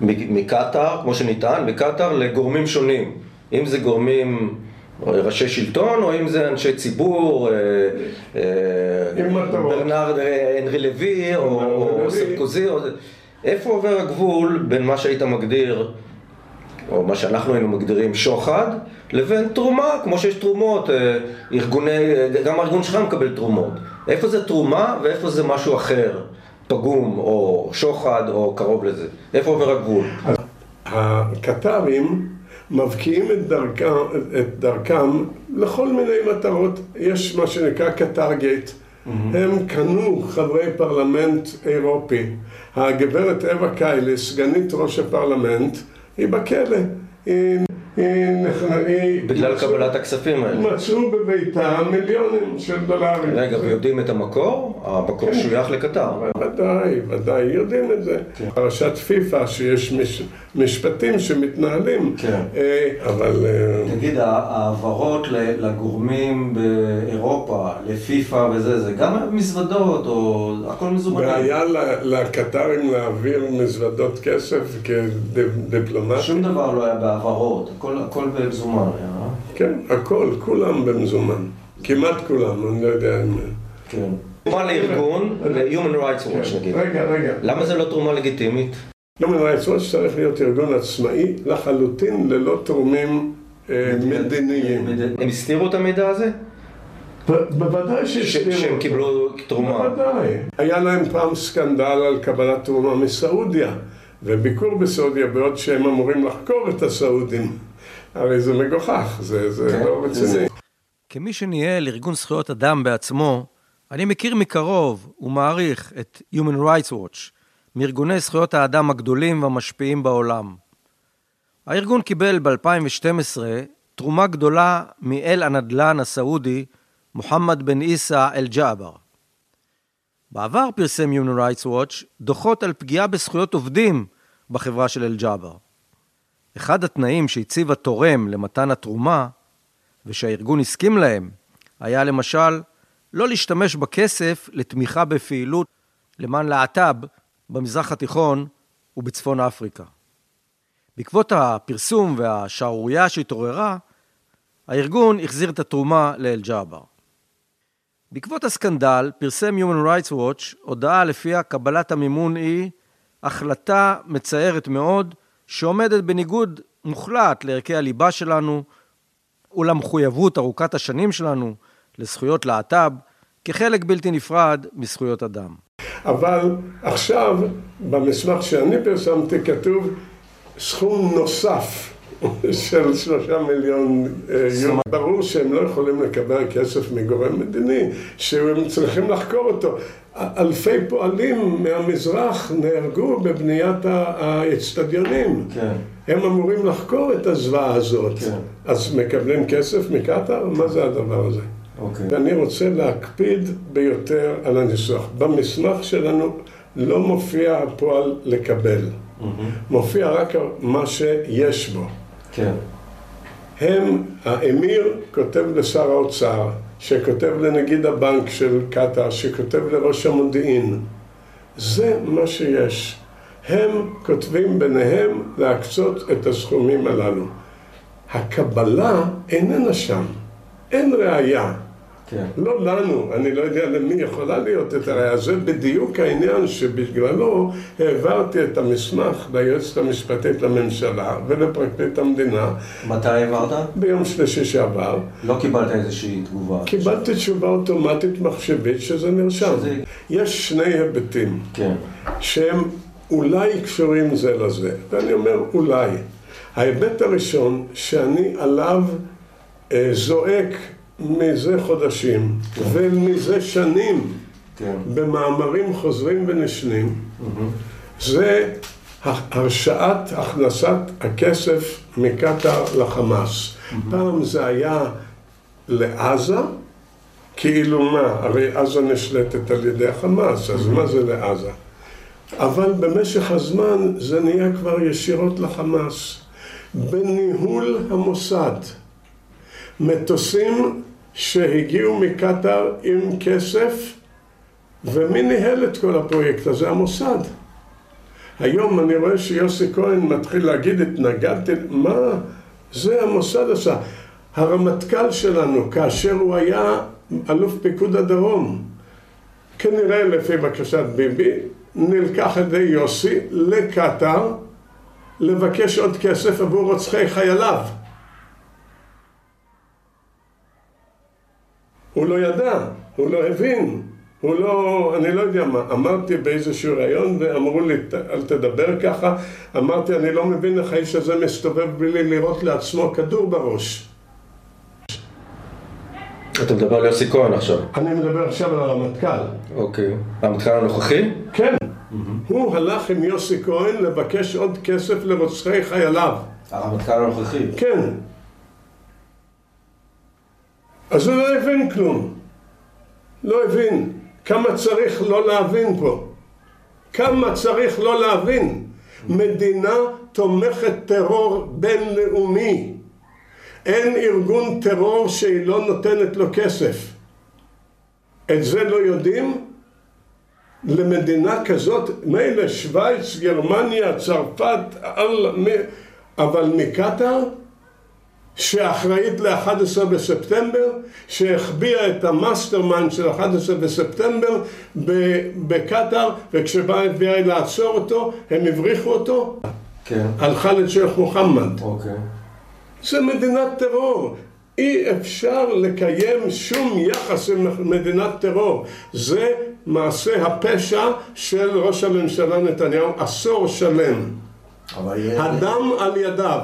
[0.01, 3.13] מקטאר, כמו שנטען, מקטאר לגורמים שונים.
[3.53, 4.55] אם זה גורמים
[5.07, 7.55] אה, ראשי שלטון, או אם זה אנשי ציבור, אה,
[8.37, 8.43] אה.
[9.53, 12.07] ברנרד אה, הנרי לוי, או-.
[12.09, 12.67] סרקוזי.
[13.45, 15.91] איפה עובר הגבול בין מה שהיית מגדיר
[16.91, 18.67] או מה שאנחנו היינו מגדירים שוחד,
[19.13, 21.19] לבין תרומה, כמו שיש תרומות, אה,
[21.53, 23.73] ארגוני, אה, גם הארגון שלך מקבל תרומות.
[24.09, 26.21] איפה זה תרומה ואיפה זה משהו אחר,
[26.67, 29.07] פגום, או שוחד, או קרוב לזה?
[29.35, 30.05] איפה עובר הגבול?
[30.87, 32.29] הקטרים
[32.71, 33.93] מבקיעים את דרכם,
[34.39, 35.25] את דרכם
[35.57, 36.81] לכל מיני מטרות.
[36.97, 38.71] יש מה שנקרא קטר גייט.
[39.07, 42.27] הם קנו חברי פרלמנט אירופי.
[42.77, 45.77] הגברת אווה קיילי, סגנית ראש הפרלמנט,
[46.17, 46.79] היא בכלא.
[47.97, 50.61] היא בגלל קבלת הכספים האלה.
[50.75, 53.31] מצאו בביתה מיליונים של דולרים.
[53.35, 54.83] רגע, ויודעים את המקור?
[54.85, 55.39] המקור כן.
[55.43, 56.11] שוייך לקטר.
[56.39, 58.19] ודאי, ודאי, יודעים את זה.
[58.55, 60.23] פרשת פיפ"א, שיש מש,
[60.55, 62.41] משפטים שמתנהלים, כן.
[62.57, 65.27] אה, אבל אה, תגיד, ההעברות
[65.59, 71.29] לגורמים באירופה, לפיפ"א וזה, זה גם מזוודות, או הכל מזומנים?
[71.29, 71.61] בעיה
[72.03, 76.23] לקטרים להעביר מזוודות כסף כדיפלומטים.
[76.23, 79.29] שום דבר לא היה בהעברות, הכל, הכל במזומן היה.
[79.55, 81.47] כן, הכל, כולם במזומן.
[81.83, 83.37] כמעט כולם, אני לא יודע אם...
[83.89, 84.09] כן.
[84.45, 86.75] תרומה לארגון, ל-Human Rights Watch נגיד.
[86.77, 87.33] רגע, רגע.
[87.43, 88.73] למה זה לא תרומה לגיטימית?
[89.23, 93.33] Human Rights Watch צריך להיות ארגון עצמאי לחלוטין ללא תורמים
[93.71, 94.87] אה, מדיניים.
[95.19, 96.31] הם הסתירו את המידע הזה?
[97.29, 98.79] בוודאי שהסתירו שהם.
[98.79, 99.89] קיבלו תרומה.
[99.89, 100.29] בוודאי.
[100.59, 103.75] היה להם פעם סקנדל על קבלת תרומה מסעודיה,
[104.23, 107.53] וביקור בסעודיה בעוד שהם אמורים לחקור את הסעודים.
[108.15, 110.47] הרי זה מגוחך, זה, זה כן, לא רציני.
[111.09, 113.47] כמי שניהל ארגון זכויות אדם בעצמו,
[113.91, 117.31] אני מכיר מקרוב ומעריך את Human Rights Watch,
[117.77, 120.57] מארגוני זכויות האדם הגדולים והמשפיעים בעולם.
[121.67, 123.39] הארגון קיבל ב-2012
[123.95, 126.65] תרומה גדולה מאל הנדל"ן הסעודי
[127.15, 128.93] מוחמד בן עיסא אל-ג'אבר.
[130.31, 134.07] בעבר פרסם Human Rights Watch דוחות על פגיעה בזכויות עובדים
[134.51, 135.64] בחברה של אל-ג'אבר.
[136.57, 139.29] אחד התנאים שהציב התורם למתן התרומה,
[140.07, 141.31] ושהארגון הסכים להם,
[141.81, 142.63] היה למשל
[143.13, 145.67] לא להשתמש בכסף לתמיכה בפעילות
[146.19, 146.95] למען להט"ב
[147.51, 148.47] במזרח התיכון
[148.97, 149.85] ובצפון אפריקה.
[150.97, 153.77] בעקבות הפרסום והשערורייה שהתעוררה,
[154.69, 156.81] הארגון החזיר את התרומה לאל-ג'אבר.
[158.13, 162.71] בעקבות הסקנדל פרסם Human Rights Watch הודעה לפיה קבלת המימון היא
[163.23, 165.15] החלטה מצערת מאוד
[165.47, 168.63] שעומדת בניגוד מוחלט לערכי הליבה שלנו
[169.57, 171.55] ולמחויבות ארוכת השנים שלנו
[171.99, 172.91] לזכויות להט"ב
[173.45, 175.55] כחלק בלתי נפרד מזכויות אדם.
[176.05, 177.39] אבל עכשיו,
[177.81, 179.91] במסמך שאני פרסמתי, כתוב
[180.59, 181.94] סכום נוסף
[182.53, 184.81] של שלושה מיליון אה, יורו.
[184.89, 189.77] ברור שהם לא יכולים לקבל כסף מגורם מדיני, שהם צריכים לחקור אותו.
[190.17, 195.45] אלפי פועלים מהמזרח נהרגו בבניית האצטדיונים.
[195.55, 195.73] כן.
[196.09, 198.19] הם אמורים לחקור את הזוועה הזאת.
[198.19, 198.37] כן.
[198.65, 200.47] אז מקבלים כסף מקטאר?
[200.49, 201.41] מה זה הדבר הזה?
[201.79, 202.07] אוקיי.
[202.11, 205.09] ואני רוצה להקפיד ביותר על הניסוח.
[205.19, 206.37] במסמך שלנו
[206.77, 208.81] לא מופיע הפועל לקבל,
[209.71, 211.87] מופיע רק מה שיש בו.
[212.35, 212.53] כן.
[213.61, 220.81] הם, האמיר כותב לשר האוצר, שכותב לנגיד הבנק של קטאר, שכותב לראש המודיעין.
[221.57, 222.99] זה מה שיש.
[223.49, 227.27] הם כותבים ביניהם להקצות את הסכומים הללו.
[228.13, 230.05] הקבלה איננה שם,
[230.73, 231.53] אין ראייה.
[232.15, 232.43] כן.
[232.43, 235.17] לא לנו, אני לא יודע למי יכולה להיות את הראייה.
[235.17, 242.51] זה בדיוק העניין שבגללו העברתי את המסמך ליועצת המשפטית לממשלה ולפרקליט המדינה
[242.89, 243.67] מתי העברת?
[243.77, 244.99] ביום שלישי שעבר.
[245.25, 246.59] לא קיבלת איזושהי תגובה.
[246.65, 249.53] קיבלתי תשובה אוטומטית מחשבית שזה נרשם.
[249.59, 249.75] שזה-
[250.11, 251.75] יש שני היבטים כן.
[252.21, 252.63] שהם
[253.11, 255.89] אולי קשורים זה לזה, ואני אומר אולי.
[256.57, 258.83] ההיבט הראשון שאני עליו
[259.73, 260.55] אה, זועק
[261.01, 262.39] מזה חודשים
[262.73, 264.13] ומזה שנים
[264.57, 264.77] כן.
[264.95, 266.95] במאמרים חוזרים ונשנים,
[268.01, 268.55] זה
[269.05, 273.55] הרשאת הכנסת הכסף מקטאר לחמאס.
[273.91, 274.85] פעם זה היה
[275.69, 276.37] לעזה,
[277.37, 278.01] כאילו מה?
[278.01, 281.51] הרי עזה נשלטת על ידי החמאס, אז מה זה לעזה?
[282.39, 286.21] אבל במשך הזמן זה נהיה כבר ישירות לחמאס.
[286.75, 288.57] בניהול המוסד,
[289.81, 290.83] מטוסים
[291.15, 293.93] שהגיעו מקטאר עם כסף,
[294.85, 296.71] ומי ניהל את כל הפרויקט הזה?
[296.71, 297.19] המוסד.
[298.41, 302.11] היום אני רואה שיוסי כהן מתחיל להגיד, התנגדתי, מה
[302.73, 303.77] זה המוסד עשה?
[304.37, 306.81] הרמטכ"ל שלנו, כאשר הוא היה
[307.31, 308.63] אלוף פיקוד הדרום,
[309.59, 311.31] כנראה לפי בקשת ביבי,
[311.75, 314.35] נלקח על ידי יוסי לקטאר
[315.21, 317.59] לבקש עוד כסף עבור רוצחי חייליו.
[321.95, 322.59] הוא לא ידע,
[322.97, 323.83] הוא לא הבין,
[324.21, 327.75] הוא לא, אני לא יודע מה, אמרתי באיזשהו ראיון ואמרו לי
[328.11, 329.17] אל תדבר ככה,
[329.57, 333.89] אמרתי אני לא מבין איך האיש הזה מסתובב בלי לירות לעצמו כדור בראש.
[336.43, 337.59] אתה מדבר על יוסי כהן עכשיו.
[337.77, 339.07] אני מדבר עכשיו על הרמטכ"ל.
[339.57, 339.95] אוקיי.
[340.23, 341.11] המתקן הנוכחי?
[341.33, 341.57] כן,
[342.29, 346.17] הוא הלך עם יוסי כהן לבקש עוד כסף לרוצחי חייליו.
[346.51, 347.47] הרמטכ"ל הנוכחי.
[347.57, 347.81] כן.
[350.95, 352.15] אז הוא לא הבין כלום.
[353.25, 353.93] לא הבין.
[354.25, 356.09] כמה צריך לא להבין פה.
[356.93, 358.67] כמה צריך לא להבין.
[359.09, 359.75] מדינה
[360.13, 362.75] תומכת טרור בינלאומי.
[363.67, 366.77] אין ארגון טרור שהיא לא נותנת לו כסף.
[368.33, 369.45] את זה לא יודעים?
[370.65, 374.61] למדינה כזאת, מילא שווייץ, גרמניה, צרפת,
[376.19, 377.21] אבל מקטאר,
[378.37, 380.71] שאחראית ל-11 בספטמבר,
[381.09, 384.43] שהחביאה את המאסטרמן של 11 בספטמבר
[385.37, 389.41] בקטאר, וכשבא ה-FBI לעצור אותו, הם הבריחו אותו
[389.85, 390.07] כן.
[390.19, 391.61] על חאלד שייח' מוחמד.
[391.63, 391.93] אוקיי.
[392.83, 394.17] זה מדינת טרור.
[394.59, 398.65] אי אפשר לקיים שום יחס עם מדינת טרור.
[398.93, 399.29] זה
[399.67, 404.11] מעשה הפשע של ראש הממשלה נתניהו עשור שלם.
[405.17, 406.41] הדם על ידיו.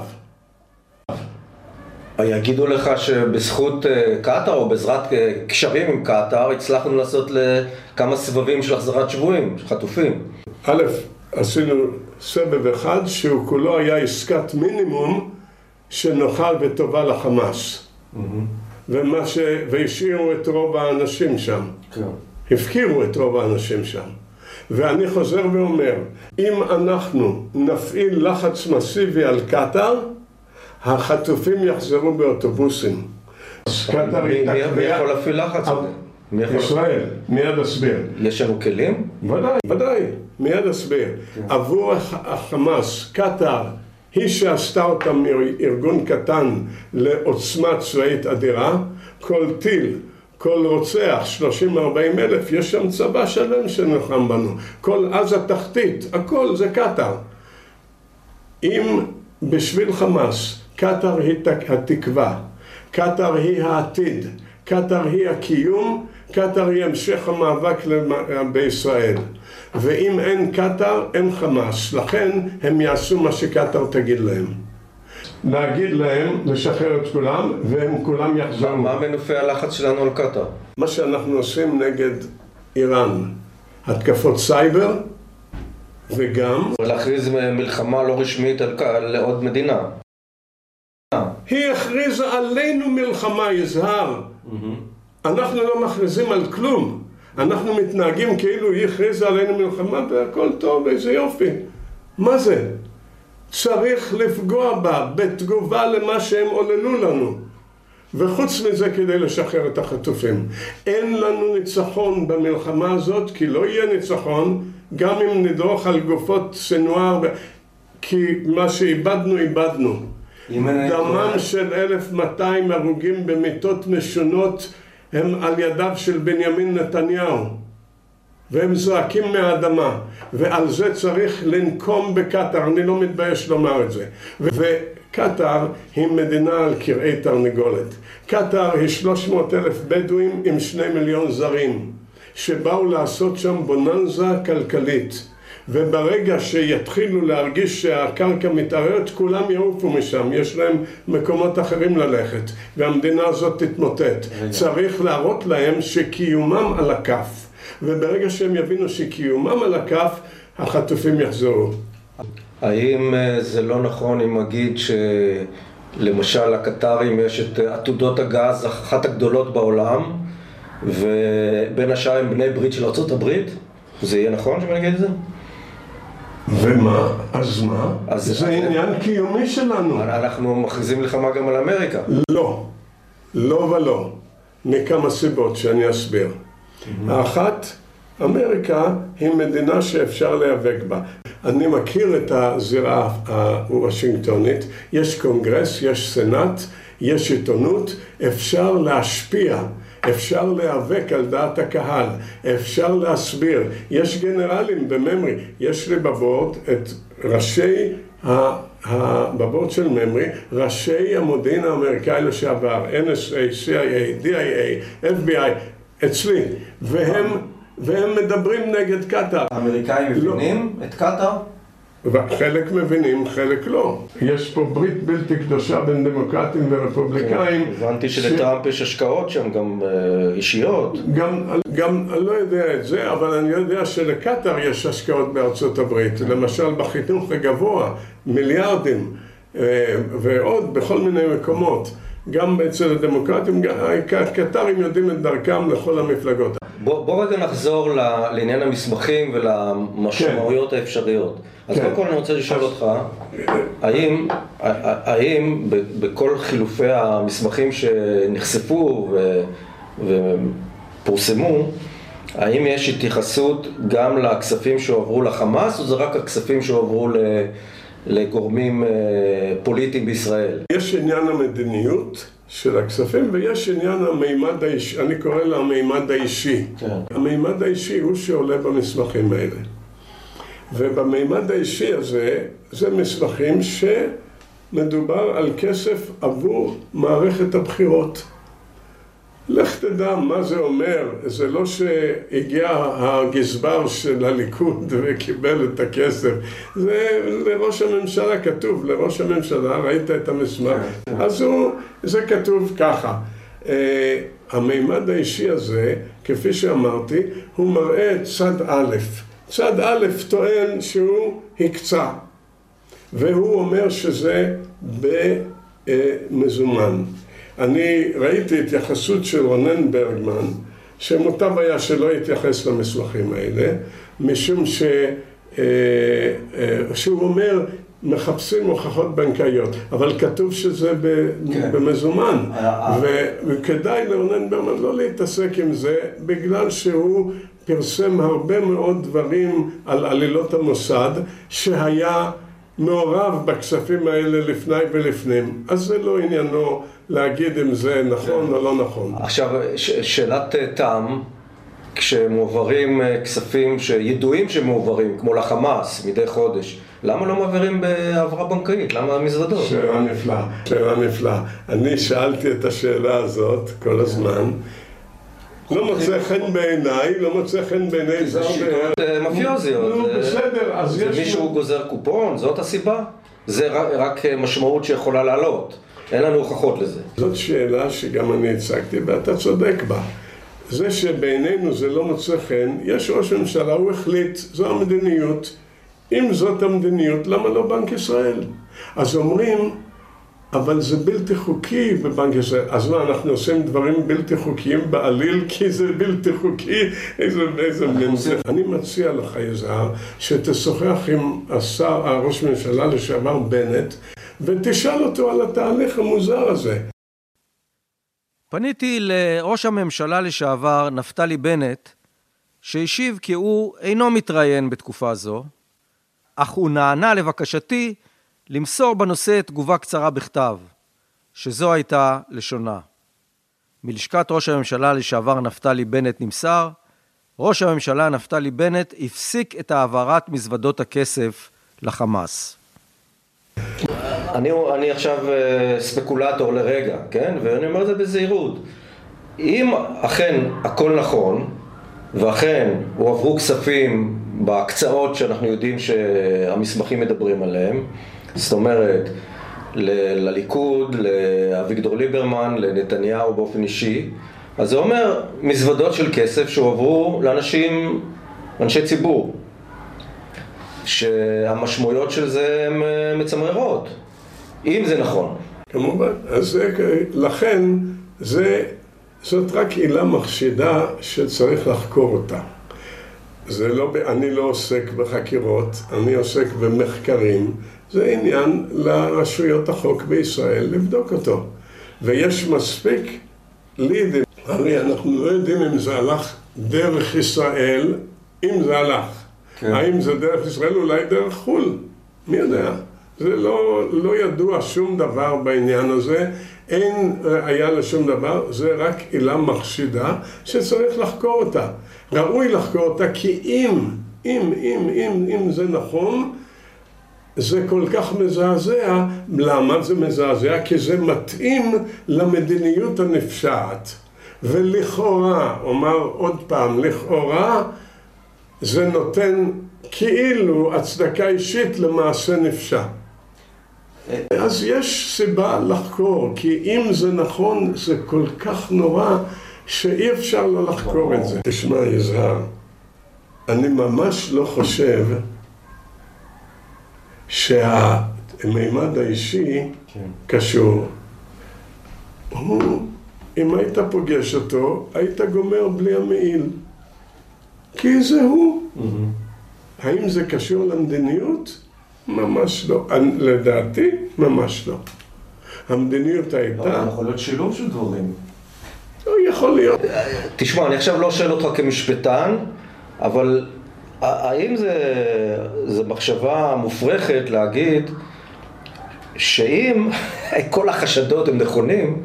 [2.25, 8.63] יגידו לך שבזכות אה, קטאר או בעזרת אה, קשרים עם קטאר הצלחנו לעשות לכמה סבבים
[8.63, 10.23] של החזרת שבויים, של חטופים.
[10.65, 10.83] א',
[11.33, 11.75] עשינו
[12.21, 15.31] סבב אחד שהוא כולו היה עסקת מינימום
[15.91, 17.87] שנוחה וטובה לחמאס.
[18.89, 19.39] ומה ש...
[19.71, 21.61] והשאירו את רוב האנשים שם.
[21.95, 22.03] כן.
[22.51, 24.09] הפקירו את רוב האנשים שם.
[24.71, 25.95] ואני חוזר ואומר,
[26.39, 30.01] אם אנחנו נפעיל לחץ מסיבי על קטאר,
[30.85, 33.07] החטופים יחזרו באוטובוסים.
[34.77, 35.69] מי- יכול להפעיל לחץ?
[35.69, 35.85] יכול-
[36.57, 37.97] ישראל, מיד אסביר.
[38.21, 39.09] יש לנו כלים?
[39.23, 40.01] ודאי, ודאי,
[40.40, 41.09] מיד אסביר.
[41.49, 43.64] עבור הח- החמאס, קטאר,
[44.14, 46.55] היא שעשתה אותם מארגון קטן
[46.95, 48.77] לעוצמה צבאית אדירה,
[49.21, 49.97] כל טיל,
[50.38, 51.38] כל רוצח, 30-40
[52.19, 54.51] אלף, יש שם צבא שלם שנלחם בנו.
[54.81, 57.14] כל עזה תחתית, הכל זה קטאר.
[58.64, 59.01] אם
[59.43, 62.38] בשביל חמאס, קטאר היא תק- התקווה,
[62.90, 64.27] קטאר היא העתיד,
[64.64, 67.77] קטאר היא הקיום, קטאר היא המשך המאבק
[68.53, 69.16] בישראל.
[69.75, 71.93] ואם אין קטאר, אין חמאס.
[71.93, 72.31] לכן
[72.62, 74.47] הם יעשו מה שקטאר תגיד להם.
[75.45, 78.77] להגיד להם, לשחרר את כולם, והם כולם יחזרו.
[78.77, 80.45] מה מנופי הלחץ שלנו על קטאר?
[80.79, 82.14] מה שאנחנו עושים נגד
[82.77, 83.23] איראן,
[83.87, 84.93] התקפות סייבר,
[86.16, 89.79] וגם להכריז מלחמה לא רשמית על על עוד מדינה.
[91.51, 94.23] היא הכריזה עלינו מלחמה, יזהר.
[95.25, 97.03] אנחנו לא מכריזים על כלום.
[97.39, 101.51] אנחנו מתנהגים כאילו היא הכריזה עלינו מלחמה והכל טוב, איזה יופי.
[102.19, 102.71] מה זה?
[103.51, 107.39] צריך לפגוע בה בתגובה למה שהם עוללו לנו.
[108.15, 110.49] וחוץ מזה כדי לשחרר את החטופים.
[110.87, 114.65] אין לנו ניצחון במלחמה הזאת, כי לא יהיה ניצחון,
[114.97, 117.23] גם אם נדרוך על גופות סנואר,
[118.01, 120.10] כי מה שאיבדנו, איבדנו.
[120.51, 124.73] דמם של 1,200 הרוגים במיתות משונות
[125.13, 127.47] הם על ידיו של בנימין נתניהו.
[128.51, 130.01] והם זועקים מהאדמה,
[130.33, 134.07] ועל זה צריך לנקום בקטאר, אני לא מתבייש לומר את זה.
[134.41, 137.95] וקטאר היא מדינה על קרעי תרנגולת.
[138.27, 141.93] קטאר היא 300 אלף בדואים עם שני מיליון זרים,
[142.35, 145.27] שבאו לעשות שם בוננזה כלכלית.
[145.73, 153.63] וברגע שיתחילו להרגיש שהקרקע מתערערת, כולם יעופו משם, יש להם מקומות אחרים ללכת, והמדינה הזאת
[153.63, 154.27] תתמוטט.
[154.51, 157.47] צריך להראות להם שקיומם על הכף.
[157.83, 160.21] וברגע שהם יבינו שקיומם על הכף,
[160.59, 161.71] החטופים יחזרו.
[162.63, 169.53] האם אה, זה לא נכון אם נגיד שלמשל לקטרים יש את עתודות הגז, אחת הגדולות
[169.53, 170.03] בעולם,
[170.87, 173.31] ובין השאר הם בני ברית של ארה"ב?
[174.03, 175.07] זה יהיה נכון שאני אגיד את זה?
[176.53, 177.09] ומה?
[177.33, 177.93] אז מה?
[178.09, 180.03] אז זה עניין קיומי שלנו.
[180.03, 181.99] אנחנו מכריזים מלחמה גם על אמריקה.
[182.31, 182.67] לא.
[183.35, 184.13] לא ולא.
[184.65, 186.29] מכמה סיבות שאני אסביר.
[187.09, 187.67] האחת,
[188.25, 191.01] אמריקה היא מדינה שאפשר להיאבק בה.
[191.45, 193.13] אני מכיר את הזירה
[193.69, 196.61] הוושינגטונית, יש קונגרס, יש סנאט,
[197.01, 199.63] יש עיתונות, אפשר להשפיע,
[200.09, 202.07] אפשר להיאבק על דעת הקהל,
[202.55, 203.63] אפשר להסביר.
[203.91, 206.89] יש גנרלים בממרי, יש לי בבורד את
[207.25, 207.93] ראשי
[209.37, 215.51] בבורד של ממרי, ראשי המודיעין האמריקאי לשעבר, NSA, CIA, DIA, FBI,
[216.05, 216.43] אצלי,
[216.83, 217.27] והם,
[217.79, 219.47] והם מדברים נגד קטאר.
[219.51, 220.85] האמריקאים מבינים לא.
[220.85, 221.37] את קטאר?
[222.39, 223.99] חלק מבינים, חלק לא.
[224.23, 227.65] יש פה ברית בלתי קדושה בין דמוקרטים ורפובליקאים.
[227.65, 229.89] כן, הבנתי שלטראמפ יש השקעות שם גם אה,
[230.35, 230.99] אישיות.
[231.75, 236.21] גם, אני לא יודע את זה, אבל אני יודע שלקטאר יש השקעות בארצות הברית.
[236.21, 237.95] למשל בחינוך הגבוה,
[238.27, 239.13] מיליארדים,
[239.57, 241.91] אה, ועוד בכל מיני מקומות.
[242.31, 243.63] גם אצל הדמוקרטים,
[244.13, 246.57] הקטרים יודעים את דרכם לכל המפלגות.
[246.85, 247.95] בוא, בוא רגע נחזור
[248.33, 250.77] לעניין המסמכים ולמשמעויות כן.
[250.77, 251.41] האפשריות.
[251.71, 251.83] אז כן.
[251.83, 252.85] קודם כל אני רוצה לשאול אותך,
[253.83, 254.29] האם,
[254.61, 259.15] האם בכל חילופי המסמכים שנחשפו
[260.07, 261.67] ופורסמו,
[262.35, 267.17] האם יש התייחסות גם לכספים שהועברו לחמאס, או זה רק הכספים שהועברו ל...
[268.07, 268.89] לגורמים אה,
[269.63, 270.59] פוליטיים בישראל.
[270.73, 276.65] יש עניין המדיניות של הכספים ויש עניין המימד האישי, אני קורא לה המימד האישי.
[276.79, 276.87] כן.
[277.11, 279.57] המימד האישי הוא שעולה במסמכים האלה.
[280.73, 282.39] ובמימד האישי הזה,
[282.73, 288.23] זה מסמכים שמדובר על כסף עבור מערכת הבחירות.
[289.49, 296.31] לך תדע מה זה אומר, זה לא שהגיע הגזבר של הליכוד וקיבל את הכסף,
[296.77, 301.23] זה לראש הממשלה כתוב, לראש הממשלה, ראית את המסמך, כן, כן.
[301.23, 301.71] אז הוא,
[302.03, 303.19] זה כתוב ככה.
[303.63, 303.67] Uh,
[304.51, 307.17] המימד האישי הזה, כפי שאמרתי,
[307.57, 308.97] הוא מראה צד א'.
[309.51, 312.11] צד א' טוען שהוא הקצה,
[313.13, 314.57] והוא אומר שזה
[316.31, 317.03] במזומן.
[317.59, 320.47] אני ראיתי התייחסות של רונן ברגמן,
[320.99, 323.73] שמוטב היה שלא יתייחס למסמכים האלה,
[324.21, 324.83] משום ש...
[325.59, 325.65] אה,
[326.55, 327.65] אה, שהוא אומר,
[328.03, 330.93] מחפשים הוכחות בנקאיות, אבל כתוב שזה
[331.53, 331.73] כן.
[331.73, 332.99] במזומן, אה,
[333.47, 337.33] וכדאי לרונן ברמן לא להתעסק עם זה, בגלל שהוא
[337.71, 341.11] פרסם הרבה מאוד דברים על עלילות המוסד,
[341.49, 342.31] שהיה
[342.79, 348.75] מעורב בכספים האלה לפני ולפנים, אז זה לא עניינו להגיד אם זה נכון או לא
[348.75, 349.15] נכון.
[349.21, 349.51] עכשיו,
[350.03, 351.23] שאלת אה, טעם,
[351.95, 358.95] כשמועברים אה, כספים שידועים שמועברים, כמו לחמאס מדי חודש, למה לא מעבירים בהעברה בנקאית?
[358.95, 359.67] למה המזוודות?
[359.67, 361.43] שאלה נפלאה, שאלה נפלאה.
[361.69, 364.51] אני שאלתי את השאלה הזאת כל הזמן.
[365.71, 368.53] לא מוצא חן בעיניי, לא מוצא חן בעיני זר בארץ.
[368.53, 369.97] זה שיטות מאפיוזיות.
[369.97, 371.09] נו, בסדר, אז יש...
[371.09, 372.39] זה מישהו גוזר קופון?
[372.39, 373.05] זאת הסיבה?
[373.47, 375.75] זה רק משמעות שיכולה לעלות.
[376.13, 377.01] אין לנו הוכחות לזה.
[377.17, 380.01] זאת שאלה שגם אני הצגתי ואתה צודק בה.
[380.71, 385.57] זה שבעינינו זה לא מוצא חן, יש ראש ממשלה, הוא החליט, זו המדיניות.
[386.13, 388.41] אם זאת המדיניות, למה לא בנק ישראל?
[388.97, 389.71] אז אומרים,
[390.53, 392.69] אבל זה בלתי חוקי בבנק ישראל.
[392.71, 396.81] אז מה, אנחנו עושים דברים בלתי חוקיים בעליל כי זה בלתי חוקי?
[397.19, 398.41] איזה, איזה מין זה.
[398.49, 403.95] אני מציע לך, יזהר, שתשוחח עם השר, הראש הממשלה לשעבר בנט,
[404.41, 406.83] ותשאל אותו על התהליך המוזר הזה.
[408.49, 411.89] פניתי לראש הממשלה לשעבר, נפתלי בנט,
[412.61, 415.45] שהשיב כי הוא אינו מתראיין בתקופה זו,
[416.37, 417.95] אך הוא נענה לבקשתי
[418.53, 420.59] למסור בנושא תגובה קצרה בכתב,
[421.35, 422.79] שזו הייתה לשונה.
[423.85, 426.69] מלשכת ראש הממשלה לשעבר נפתלי בנט נמסר,
[427.39, 431.51] ראש הממשלה נפתלי בנט הפסיק את העברת מזוודות הכסף
[431.83, 432.57] לחמאס.
[434.35, 437.39] אני, אני עכשיו אה, ספקולטור לרגע, כן?
[437.43, 438.59] ואני אומר את זה בזהירות.
[439.39, 441.51] אם אכן הכל נכון,
[442.15, 447.87] ואכן הועברו כספים בהקצאות שאנחנו יודעים שהמסמכים מדברים עליהם,
[448.35, 449.09] זאת אומרת,
[449.75, 454.11] ל- לליכוד, לאביגדור ליברמן, לנתניהו באופן אישי,
[454.59, 458.01] אז זה אומר מזוודות של כסף שהועברו לאנשים,
[458.61, 459.35] אנשי ציבור,
[460.85, 463.88] שהמשמעויות של זה הן אה, מצמררות,
[464.66, 465.37] אם זה נכון.
[465.73, 466.75] כמובן, אז זה,
[467.14, 467.62] לכן
[468.21, 468.62] זה,
[469.23, 472.40] זאת רק עילה מחשידה שצריך לחקור אותה.
[473.49, 477.53] זה לא, אני לא עוסק בחקירות, אני עוסק במחקרים.
[477.92, 481.46] זה עניין לרשויות החוק בישראל לבדוק אותו.
[482.03, 483.20] ויש מספיק
[483.79, 484.22] לידים.
[484.46, 487.94] הרי אנחנו לא יודעים אם זה הלך דרך ישראל,
[488.44, 489.05] אם זה הלך.
[489.59, 489.72] כן.
[489.72, 491.76] האם זה דרך ישראל, אולי דרך חו"ל.
[492.29, 492.72] מי יודע?
[493.18, 496.31] זה לא, לא ידוע שום דבר בעניין הזה,
[496.68, 501.68] אין ראייה לשום דבר, זה רק עילה מחשידה שצריך לחקור אותה.
[502.12, 503.79] ראוי לחקור אותה כי אם,
[504.24, 506.33] אם, אם, אם, אם זה נכון,
[507.37, 509.05] זה כל כך מזעזע.
[509.37, 510.62] למה זה מזעזע?
[510.64, 511.75] כי זה מתאים
[512.09, 513.90] למדיניות הנפשעת.
[514.43, 517.62] ולכאורה, אומר עוד פעם, לכאורה
[518.61, 519.51] זה נותן
[519.90, 522.83] כאילו הצדקה אישית למעשה נפשע.
[524.38, 529.19] אז יש סיבה לחקור, כי אם זה נכון, זה כל כך נורא,
[529.66, 531.40] שאי אפשר לא לחקור את זה.
[531.45, 532.40] תשמע, יזהר,
[533.49, 535.07] אני ממש לא חושב
[537.31, 540.01] שהמימד האישי כן.
[540.27, 540.87] קשור.
[542.31, 542.62] הוא,
[543.38, 546.43] אם היית פוגש אותו, היית גומר בלי המעיל.
[547.77, 548.62] כי זה הוא.
[548.77, 548.83] Mm-hmm.
[549.83, 551.61] האם זה קשור למדיניות?
[552.09, 552.87] ממש לא.
[553.19, 554.77] לדעתי, ממש לא.
[555.69, 556.85] המדיניות הייתה...
[556.85, 558.12] לא, יכול להיות שילוב של דברים.
[559.07, 559.81] לא יכול להיות.
[560.37, 562.37] תשמע, אני עכשיו לא שואל אותך כמשפטן,
[563.01, 563.47] אבל
[564.01, 564.75] האם זה,
[565.67, 567.91] זה מחשבה מופרכת להגיד
[569.17, 569.91] שאם
[570.51, 572.03] כל החשדות הם נכונים,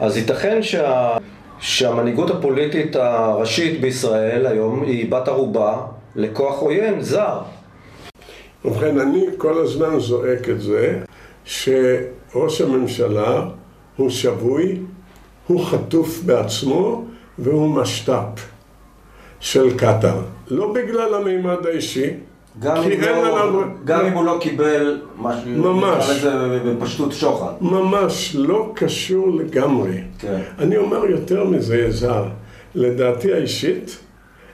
[0.00, 1.16] אז ייתכן שה,
[1.58, 5.80] שהמנהיגות הפוליטית הראשית בישראל היום היא בת ערובה
[6.16, 7.38] לכוח עוין זר.
[8.64, 10.98] ובכן, אני כל הזמן זועק את זה,
[11.44, 13.42] שראש הממשלה
[13.96, 14.78] הוא שבוי,
[15.46, 17.04] הוא חטוף בעצמו
[17.38, 18.57] והוא משת"פ
[19.40, 20.20] של קטאר.
[20.50, 22.10] לא בגלל המימד האישי,
[22.60, 23.62] גם, אם, לא, עליו...
[23.84, 26.24] גם אם הוא לא קיבל משהו, ממש,
[26.66, 27.52] בפשטות שוחד.
[27.60, 30.00] ממש לא קשור לגמרי.
[30.18, 30.40] כן.
[30.58, 32.28] אני אומר יותר מזה, יזהר,
[32.74, 33.98] לדעתי האישית,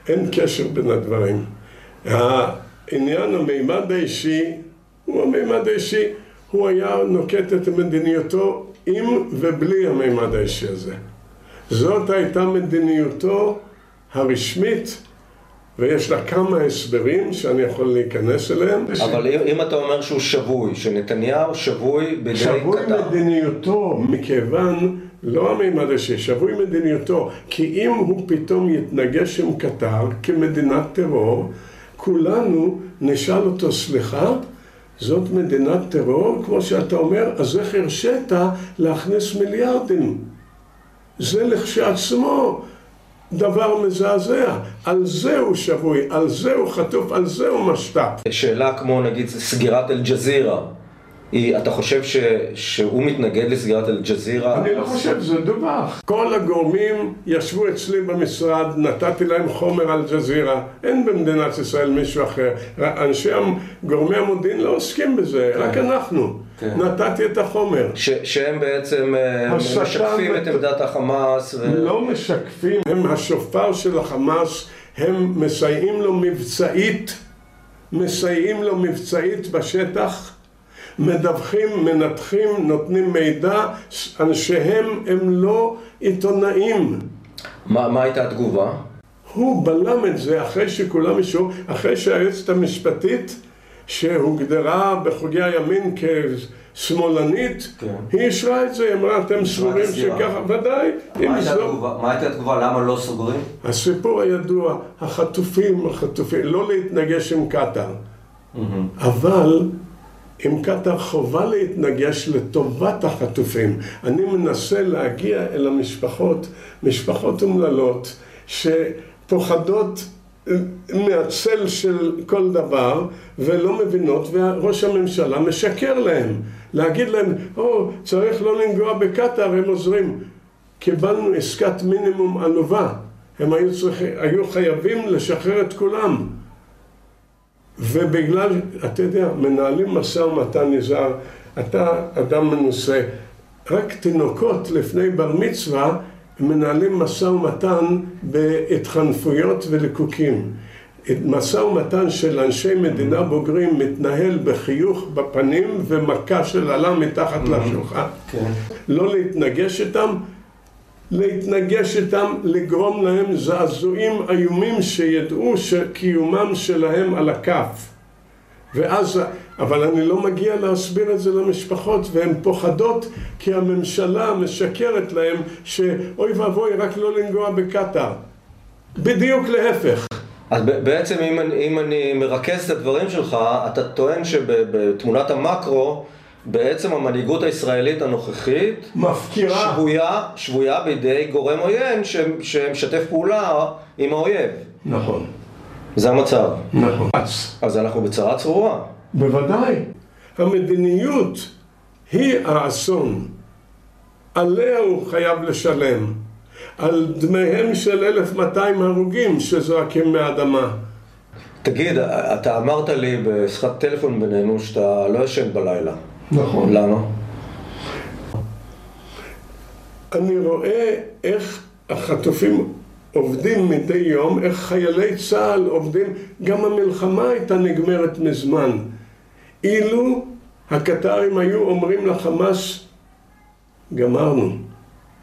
[0.09, 1.45] אין קשר בין הדברים.
[2.05, 4.43] העניין, המימד האישי,
[5.05, 6.03] הוא המימד האישי,
[6.51, 10.93] הוא היה נוקט את מדיניותו עם ובלי המימד האישי הזה.
[11.69, 13.59] זאת הייתה מדיניותו
[14.15, 15.01] הרשמית,
[15.79, 18.85] ויש לה כמה הסברים שאני יכול להיכנס אליהם.
[19.03, 22.59] אבל אם אתה אומר שהוא שבוי, שנתניהו שבוי בידי קטר.
[22.59, 30.07] שבוי מדיניותו, מכיוון, לא המימד השני, שבוי מדיניותו, כי אם הוא פתאום יתנגש עם קטר
[30.23, 31.51] כמדינת טרור,
[31.95, 34.33] כולנו נשאל אותו, סליחה,
[34.99, 38.31] זאת מדינת טרור, כמו שאתה אומר, אז איך הרשית
[38.79, 40.17] להכניס מיליארדים?
[41.19, 42.61] זה לכשעצמו
[43.37, 44.57] דבר מזעזע.
[44.85, 48.31] על זה הוא שבוי, על זה הוא חטוף, על זה הוא משת"פ.
[48.31, 50.61] שאלה כמו נגיד סגירת אל-ג'זירה.
[51.57, 52.17] אתה חושב ש,
[52.53, 54.61] שהוא מתנגד לסגירת אל-ג'זירה?
[54.61, 56.01] אני לא חושב, זה דווח.
[56.05, 60.63] כל הגורמים ישבו אצלי במשרד, נתתי להם חומר על ג'זירה.
[60.83, 62.49] אין במדינת ישראל מישהו אחר.
[62.79, 63.29] אנשי
[63.83, 65.59] גורמי המודיעין לא עוסקים בזה, כן.
[65.61, 66.39] רק אנחנו.
[66.59, 66.77] כן.
[66.77, 67.87] נתתי את החומר.
[67.95, 71.53] ש, שהם בעצם אה, משקפים את עמדת החמאס.
[71.53, 71.83] ו...
[71.83, 77.17] לא משקפים, הם השופר של החמאס, הם מסייעים לו מבצעית,
[77.91, 80.34] מסייעים לו מבצעית בשטח.
[80.99, 83.65] מדווחים, מנתחים, נותנים מידע,
[84.19, 86.99] אנשיהם הם לא עיתונאים.
[87.65, 88.71] מה, מה הייתה התגובה?
[89.33, 93.35] הוא בלם את זה אחרי שכולם אישרו, אחרי שהיועצת המשפטית
[93.87, 95.95] שהוגדרה בחוגי הימין
[96.73, 97.95] כשמאלנית, כן.
[98.11, 100.91] היא אישרה את זה, היא אמרה אתם סבורים שככה, ודאי.
[101.19, 101.29] לא...
[101.37, 102.61] התגובה, מה הייתה התגובה?
[102.61, 103.39] למה לא סוגרים?
[103.63, 107.93] הסיפור הידוע, החטופים, החטופים, לא להתנגש עם קטאר,
[108.55, 108.59] mm-hmm.
[108.97, 109.69] אבל
[110.39, 113.79] עם קטאר חובה להתנגש לטובת החטופים.
[114.03, 116.47] אני מנסה להגיע אל המשפחות,
[116.83, 118.15] משפחות אומללות,
[118.47, 120.05] שפוחדות
[120.93, 123.07] מהצל של כל דבר
[123.39, 126.41] ולא מבינות, וראש הממשלה משקר להם.
[126.73, 130.19] להגיד להם, או, oh, צריך לא לנגוע בקטאר, הם עוזרים.
[130.79, 132.93] קיבלנו עסקת מינימום עלובה.
[133.39, 136.27] הם היו, צריך, היו חייבים לשחרר את כולם.
[137.79, 141.11] ובגלל, אתה יודע, מנהלים משא ומתן נזהר,
[141.59, 143.01] אתה אדם מנוסה,
[143.71, 145.97] רק תינוקות לפני בר מצווה
[146.39, 150.51] מנהלים משא ומתן בהתחנפויות ולקוקים.
[151.25, 157.49] משא ומתן של אנשי מדינה בוגרים מתנהל בחיוך בפנים ומכה של עלה מתחת mm-hmm.
[157.49, 158.07] לשולחן.
[158.31, 158.51] כן.
[158.87, 160.15] לא להתנגש איתם,
[161.11, 167.95] להתנגש איתם, לגרום להם זעזועים איומים שידעו שקיומם שלהם על הכף.
[168.75, 169.21] ואז,
[169.59, 173.07] אבל אני לא מגיע להסביר את זה למשפחות והן פוחדות
[173.39, 178.13] כי הממשלה משקרת להם שאוי ואבוי רק לא לנגוע בקטאר.
[178.97, 180.07] בדיוק להפך.
[180.49, 186.05] אז בעצם אם אני, אם אני מרכז את הדברים שלך, אתה טוען שבתמונת המקרו
[186.45, 192.03] בעצם המנהיגות הישראלית הנוכחית מפקירה שבויה, שבויה בידי גורם עוין
[192.41, 193.65] שמשתף פעולה
[193.97, 194.49] עם האויב.
[194.85, 195.25] נכון.
[195.95, 196.49] זה המצב.
[196.73, 197.09] נכון.
[197.61, 198.79] אז אנחנו בצרה צרורה.
[199.13, 199.75] בוודאי.
[200.37, 201.37] המדיניות
[202.11, 203.27] היא האסון.
[204.35, 206.13] עליה הוא חייב לשלם.
[206.77, 210.71] על דמיהם של 1,200 הרוגים שזועקים מהאדמה.
[211.63, 215.93] תגיד, אתה אמרת לי בשיחת טלפון בינינו שאתה לא ישן בלילה.
[216.31, 216.73] נכון.
[216.73, 216.97] למה?
[220.15, 222.73] אני רואה איך החטופים
[223.13, 226.07] עובדים מדי יום, איך חיילי צה"ל עובדים,
[226.43, 228.77] גם המלחמה הייתה נגמרת מזמן.
[229.63, 230.25] אילו
[230.69, 232.79] הקטרים היו אומרים לחמאס,
[233.95, 234.51] גמרנו,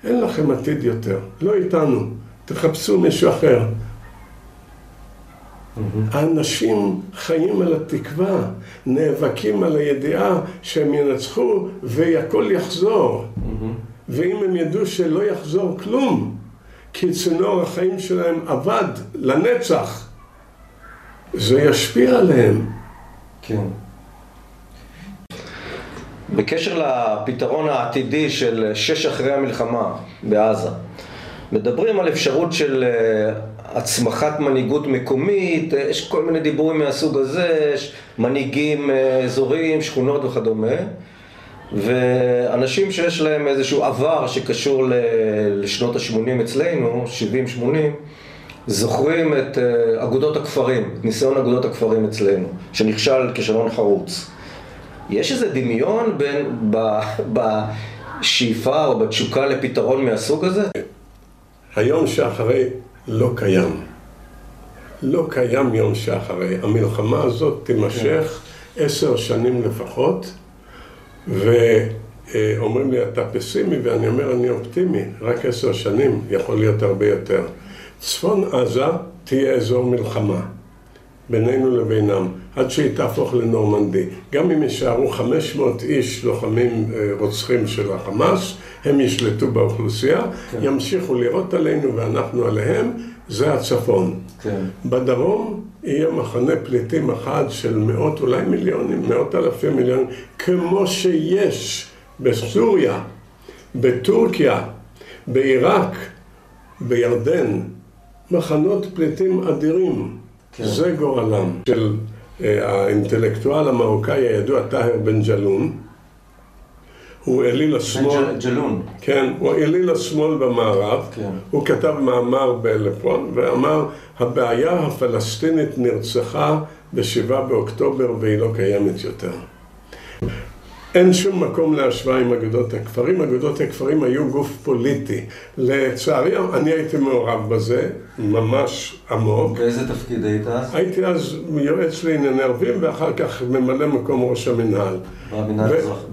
[0.05, 2.01] אין לכם עתיד יותר, לא איתנו,
[2.45, 3.67] תחפשו מישהו אחר.
[5.77, 5.81] Mm-hmm.
[6.17, 8.41] האנשים חיים על התקווה,
[8.87, 13.25] נאבקים על הידיעה שהם ינצחו והכל יחזור.
[13.25, 13.93] Mm-hmm.
[14.09, 16.37] ואם הם ידעו שלא יחזור כלום,
[16.93, 20.09] כי צינור החיים שלהם עבד לנצח,
[21.35, 22.67] זה ישפיע עליהם.
[23.43, 23.65] כן.
[26.37, 30.69] בקשר לפתרון העתידי של שש אחרי המלחמה בעזה,
[31.53, 33.41] מדברים על אפשרות של אה,
[33.75, 40.77] הצמחת מנהיגות מקומית, יש כל מיני דיבורים מהסוג הזה, יש מנהיגים אה, אזוריים, שכונות וכדומה.
[41.73, 44.85] ואנשים שיש להם איזשהו עבר שקשור
[45.51, 47.05] לשנות ה-80 אצלנו,
[47.59, 47.63] 70-80,
[48.67, 54.31] זוכרים את אה, אגודות הכפרים, את ניסיון אגודות הכפרים אצלנו, שנכשל כישלון חרוץ.
[55.11, 57.01] יש איזה דמיון בין, ב,
[57.33, 60.63] בשאיפה או בתשוקה לפתרון מהסוג הזה?
[61.77, 62.65] היום שאחרי
[63.09, 63.81] לא קיים.
[65.03, 66.57] לא קיים יום שאחרי.
[66.63, 68.41] המלחמה הזאת תימשך
[68.75, 68.85] כן.
[68.85, 70.33] עשר שנים לפחות.
[71.29, 73.77] ואומרים לי, אתה פסימי?
[73.83, 77.43] ואני אומר, אני אופטימי, רק עשר שנים, יכול להיות הרבה יותר.
[78.01, 78.85] צפון עזה
[79.25, 80.41] תהיה אזור מלחמה
[81.29, 84.05] בינינו לבינם, עד שהיא תהפוך לנורמנדי.
[84.33, 90.59] גם אם יישארו 500 איש לוחמים אה, רוצחים של החמאס, הם ישלטו באוכלוסייה, כן.
[90.63, 92.93] ימשיכו לירות עלינו ואנחנו עליהם,
[93.29, 94.21] זה הצפון.
[94.43, 94.65] כן.
[94.85, 100.07] בדרום יהיה מחנה פליטים אחד של מאות, אולי מיליונים, מאות אלפי מיליונים,
[100.39, 101.87] כמו שיש
[102.21, 103.03] בסוריה,
[103.75, 104.65] בטורקיה,
[105.27, 105.97] בעיראק,
[106.81, 107.61] בירדן,
[108.31, 110.17] מחנות פליטים אדירים.
[110.53, 110.65] כן.
[110.65, 111.97] זה גורלם של
[112.41, 115.73] האינטלקטואל המרוקאי הידוע טאהר בן ג'לון.
[117.25, 118.83] הוא אליל השמאל, ג'לון.
[119.01, 121.31] כן, הוא אליל השמאל במערב, כן.
[121.51, 123.87] הוא כתב מאמר באלפון ואמר
[124.19, 126.59] הבעיה הפלסטינית נרצחה
[126.93, 129.33] ב-7 באוקטובר והיא לא קיימת יותר.
[130.95, 133.23] אין שום מקום להשוואה עם אגודות הכפרים.
[133.23, 135.21] אגודות הכפרים היו גוף פוליטי.
[135.59, 137.89] לצערי, אני הייתי מעורב בזה,
[138.19, 139.59] ממש עמוק.
[139.59, 140.75] באיזה תפקיד היית אז?
[140.75, 144.97] הייתי אז יועץ לענייני ערבים, ואחר כך ממלא מקום ראש המינהל.
[145.31, 146.05] במינהל האזרחי.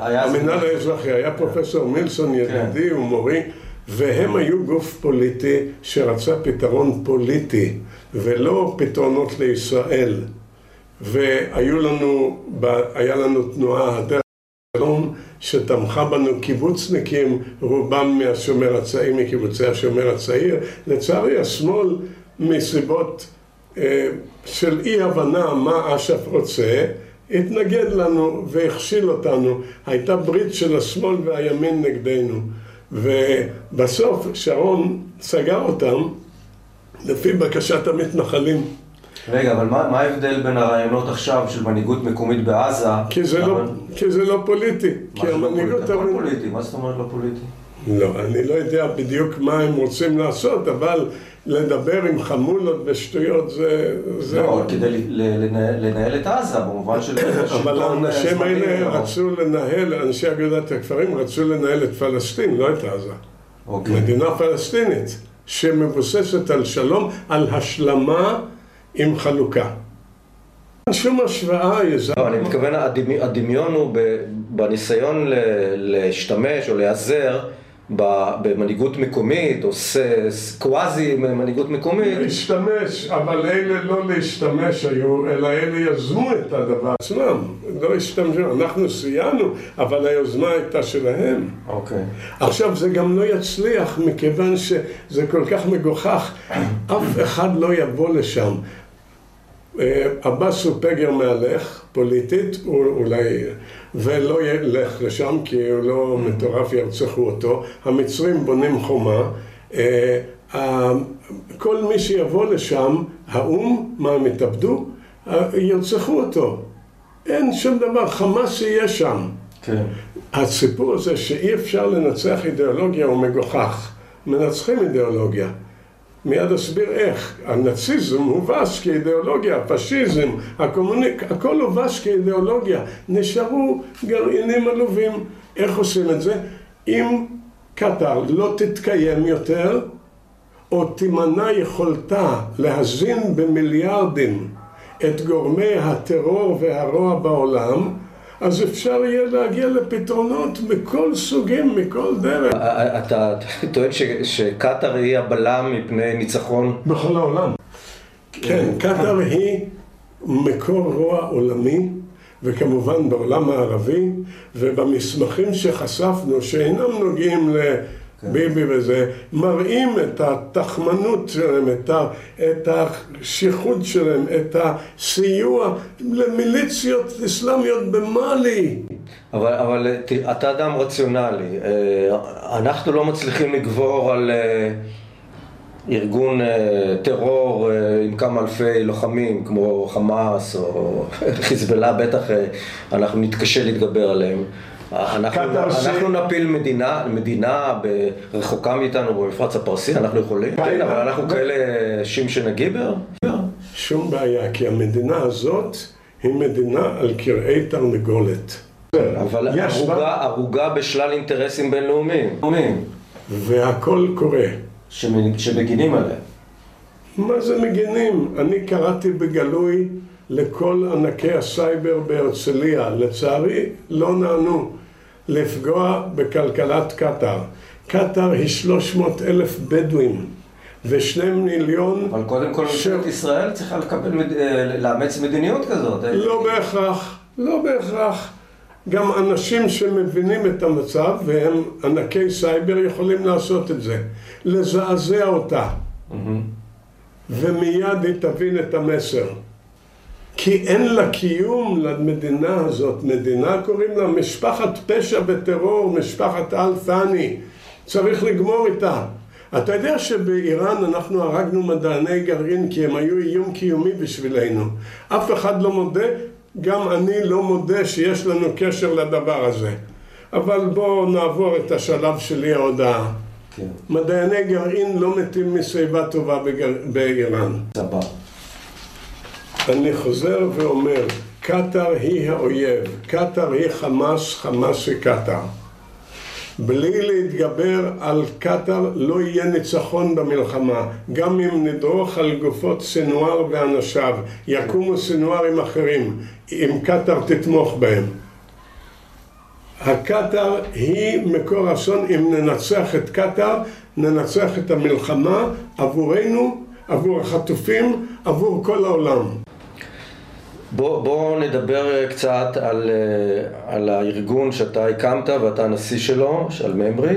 [0.00, 3.42] היה האזרחי, היה פרופסור מילסון ידידי ומורי,
[3.88, 7.72] והם היו גוף פוליטי שרצה פתרון פוליטי,
[8.14, 10.14] ולא פתרונות לישראל.
[11.00, 12.38] והיו לנו,
[12.94, 14.22] היה לנו תנועה, הדרך
[14.76, 20.56] שלום, שתמכה בנו קיבוצניקים, רובם מהשומר הצעיר, מקיבוצי השומר הצעיר.
[20.86, 21.96] לצערי השמאל,
[22.40, 23.26] מסיבות
[23.78, 24.08] אה,
[24.44, 26.84] של אי הבנה מה אש"ף רוצה,
[27.30, 29.60] התנגד לנו והכשיל אותנו.
[29.86, 32.40] הייתה ברית של השמאל והימין נגדנו.
[32.92, 36.08] ובסוף שרון סגר אותם
[37.04, 38.64] לפי בקשת המתנחלים.
[39.32, 42.88] רגע, אבל מה מה ההבדל בין הרעיונות עכשיו של מנהיגות מקומית בעזה?
[43.10, 44.88] כי זה, לא, אבל- כי זה לא פוליטי.
[45.14, 45.48] מה כי זה לא.
[45.48, 45.82] פוליטי?
[45.84, 47.40] הכל אבל- פוליטי, מה זאת אומרת לא פוליטי?
[47.88, 51.08] לא, אני לא יודע בדיוק מה הם רוצים לעשות, אבל
[51.46, 53.96] לדבר עם חמולות ושטויות זה...
[54.20, 54.42] זה...
[54.42, 57.18] לא, כדי ל- ל- לנהל- לנהל את עזה, במובן של
[57.62, 62.84] אבל האנשים האלה או- רצו לנהל, אנשי אגודת הכפרים רצו לנהל את פלסטין, לא את
[62.84, 63.10] עזה.
[63.66, 63.94] אוקיי.
[63.94, 68.40] מדינה פלסטינית, שמבוססת על שלום, על השלמה
[68.98, 69.70] עם חלוקה.
[70.86, 72.12] אין שום השוואה, יזם.
[72.16, 73.94] לא, אני מתכוון, הדמי- הדמיון הוא
[74.50, 75.34] בניסיון ל-
[75.76, 77.40] להשתמש או להיעזר
[77.90, 79.96] במנהיגות מקומית, או ס-
[80.30, 86.94] ס- קוואזי מנהיגות מקומית, להשתמש, אבל אלה לא להשתמש היו, אלא אלה יזמו את הדבר
[87.02, 87.38] עצמם.
[87.80, 89.44] לא השתמשו, אנחנו סייענו,
[89.78, 91.48] אבל היוזמה הייתה שלהם.
[91.68, 92.02] אוקיי.
[92.40, 96.32] עכשיו זה גם לא יצליח מכיוון שזה כל כך מגוחך,
[96.86, 98.54] אף אחד לא יבוא לשם.
[99.80, 103.44] אה, עבאס הוא פגר מהלך, פוליטית, הוא אולי,
[103.94, 107.64] ולא ילך לשם כי הוא לא מטורף, ירצחו אותו.
[107.84, 109.30] המצרים בונים חומה.
[109.74, 110.20] אה,
[111.58, 114.86] כל מי שיבוא לשם, האו"ם, מה הם יתאבדו?
[115.28, 116.62] אה, ירצחו אותו.
[117.26, 119.28] אין שום דבר, חמאס יהיה שם.
[119.62, 119.82] כן.
[120.32, 123.92] הסיפור הזה שאי אפשר לנצח אידיאולוגיה הוא מגוחך.
[124.26, 125.48] מנצחים אידיאולוגיה.
[126.28, 127.38] מיד אסביר איך.
[127.46, 132.80] הנאציזם הובס כאידיאולוגיה, הפשיזם, הקומוניק, הכל הובס כאידיאולוגיה.
[133.08, 135.12] נשארו גרעינים עלובים.
[135.56, 136.34] איך עושים את זה?
[136.88, 137.26] אם
[137.74, 139.80] קטאר לא תתקיים יותר,
[140.72, 144.48] או תימנע יכולתה להזין במיליארדים
[145.04, 147.94] את גורמי הטרור והרוע בעולם,
[148.40, 152.54] אז אפשר יהיה להגיע לפתרונות מכל סוגים, מכל דרך.
[152.98, 153.34] אתה
[153.72, 153.90] טוען
[154.22, 156.76] שקטאר היא הבלם מפני ניצחון?
[156.86, 157.52] בכל העולם.
[158.32, 159.58] כן, קטאר היא
[160.24, 161.88] מקור רוע עולמי,
[162.42, 164.08] וכמובן בעולם הערבי,
[164.56, 167.56] ובמסמכים שחשפנו, שאינם נוגעים
[168.22, 172.06] לביבי וזה, מראים את התחמנות שלהם, את, ה,
[172.38, 178.82] את השיחוד שלהם, את הסיוע למיליציות אסלאמיות במאלי.
[179.32, 179.96] אבל, אבל
[180.30, 181.58] אתה אדם רציונלי.
[181.64, 184.70] אה, אנחנו לא מצליחים לגבור על אה,
[185.90, 187.70] ארגון אה, טרור
[188.04, 191.04] עם כמה אלפי לוחמים, כמו חמאס או
[191.46, 192.22] חיזבאללה, בטח
[192.92, 194.44] אנחנו נתקשה להתגבר עליהם.
[194.92, 195.42] אנחנו,
[195.88, 197.80] אנחנו נפיל מדינה, מדינה
[198.34, 200.56] רחוקה מאיתנו במפרץ הפרסי, אנחנו יכולים?
[200.56, 201.54] כן, אבל אנחנו כאלה
[202.04, 202.94] שמשון הגיבר?
[203.74, 205.76] שום בעיה, כי המדינה הזאת
[206.22, 208.56] היא מדינה על כרעי תרנגולת.
[209.20, 212.28] אבל ערוגה, ערוגה בשלל אינטרסים בינלאומיים.
[213.30, 214.46] והכל קורה.
[214.90, 216.16] שמ- שמגינים עליה.
[217.18, 218.34] מה זה מגינים?
[218.38, 219.88] אני קראתי בגלוי
[220.30, 222.90] לכל ענקי הסייבר בהרצליה.
[222.90, 224.70] לצערי, לא נענו
[225.28, 227.38] לפגוע בכלכלת קטאר.
[227.86, 230.26] קטאר היא 300 אלף בדואים
[230.86, 232.08] ושני מיליון...
[232.12, 236.04] אבל קודם כל ש- ממשלת ישראל צריכה לקבל, מד- אה, לאמץ מדיניות כזאת.
[236.04, 236.12] אה?
[236.12, 238.32] לא בהכרח, לא בהכרח.
[238.88, 244.02] גם אנשים שמבינים את המצב והם ענקי סייבר יכולים לעשות את זה.
[244.44, 245.68] לזעזע אותה.
[247.30, 249.26] ומיד היא תבין את המסר.
[250.40, 253.04] כי אין לה קיום למדינה הזאת.
[253.04, 257.36] מדינה קוראים לה משפחת פשע וטרור, משפחת אל-ת'אני.
[257.86, 259.04] צריך לגמור איתה.
[259.58, 264.64] אתה יודע שבאיראן אנחנו הרגנו מדעני גרעין כי הם היו איום קיומי בשבילנו.
[265.08, 266.06] אף אחד לא מודה,
[266.60, 269.74] גם אני לא מודה שיש לנו קשר לדבר הזה.
[270.32, 273.12] אבל בואו נעבור את השלב שלי ההודעה.
[273.56, 276.72] כן, מדעני גרעין לא מתים משיבה טובה בגר...
[276.92, 277.52] באיראן.
[277.76, 278.17] סבבה.
[279.68, 281.06] אני חוזר ואומר,
[281.40, 285.40] קטאר היא האויב, קטאר היא חמאס, חמאס היא קטאר.
[286.58, 290.86] בלי להתגבר על קטאר לא יהיה ניצחון במלחמה.
[291.12, 294.14] גם אם נדרוך על גופות סנוואר ואנשיו,
[294.48, 296.16] יקומו סנווארים אחרים,
[296.52, 298.04] אם קטאר תתמוך בהם.
[299.80, 303.58] הקטאר היא מקור אסון, אם ננצח את קטאר,
[303.96, 305.48] ננצח את המלחמה
[305.78, 309.47] עבורנו, עבור החטופים, עבור כל העולם.
[310.72, 317.16] בוא, בוא נדבר קצת על, אה, על הארגון שאתה הקמת ואתה הנשיא שלו, על ממרי,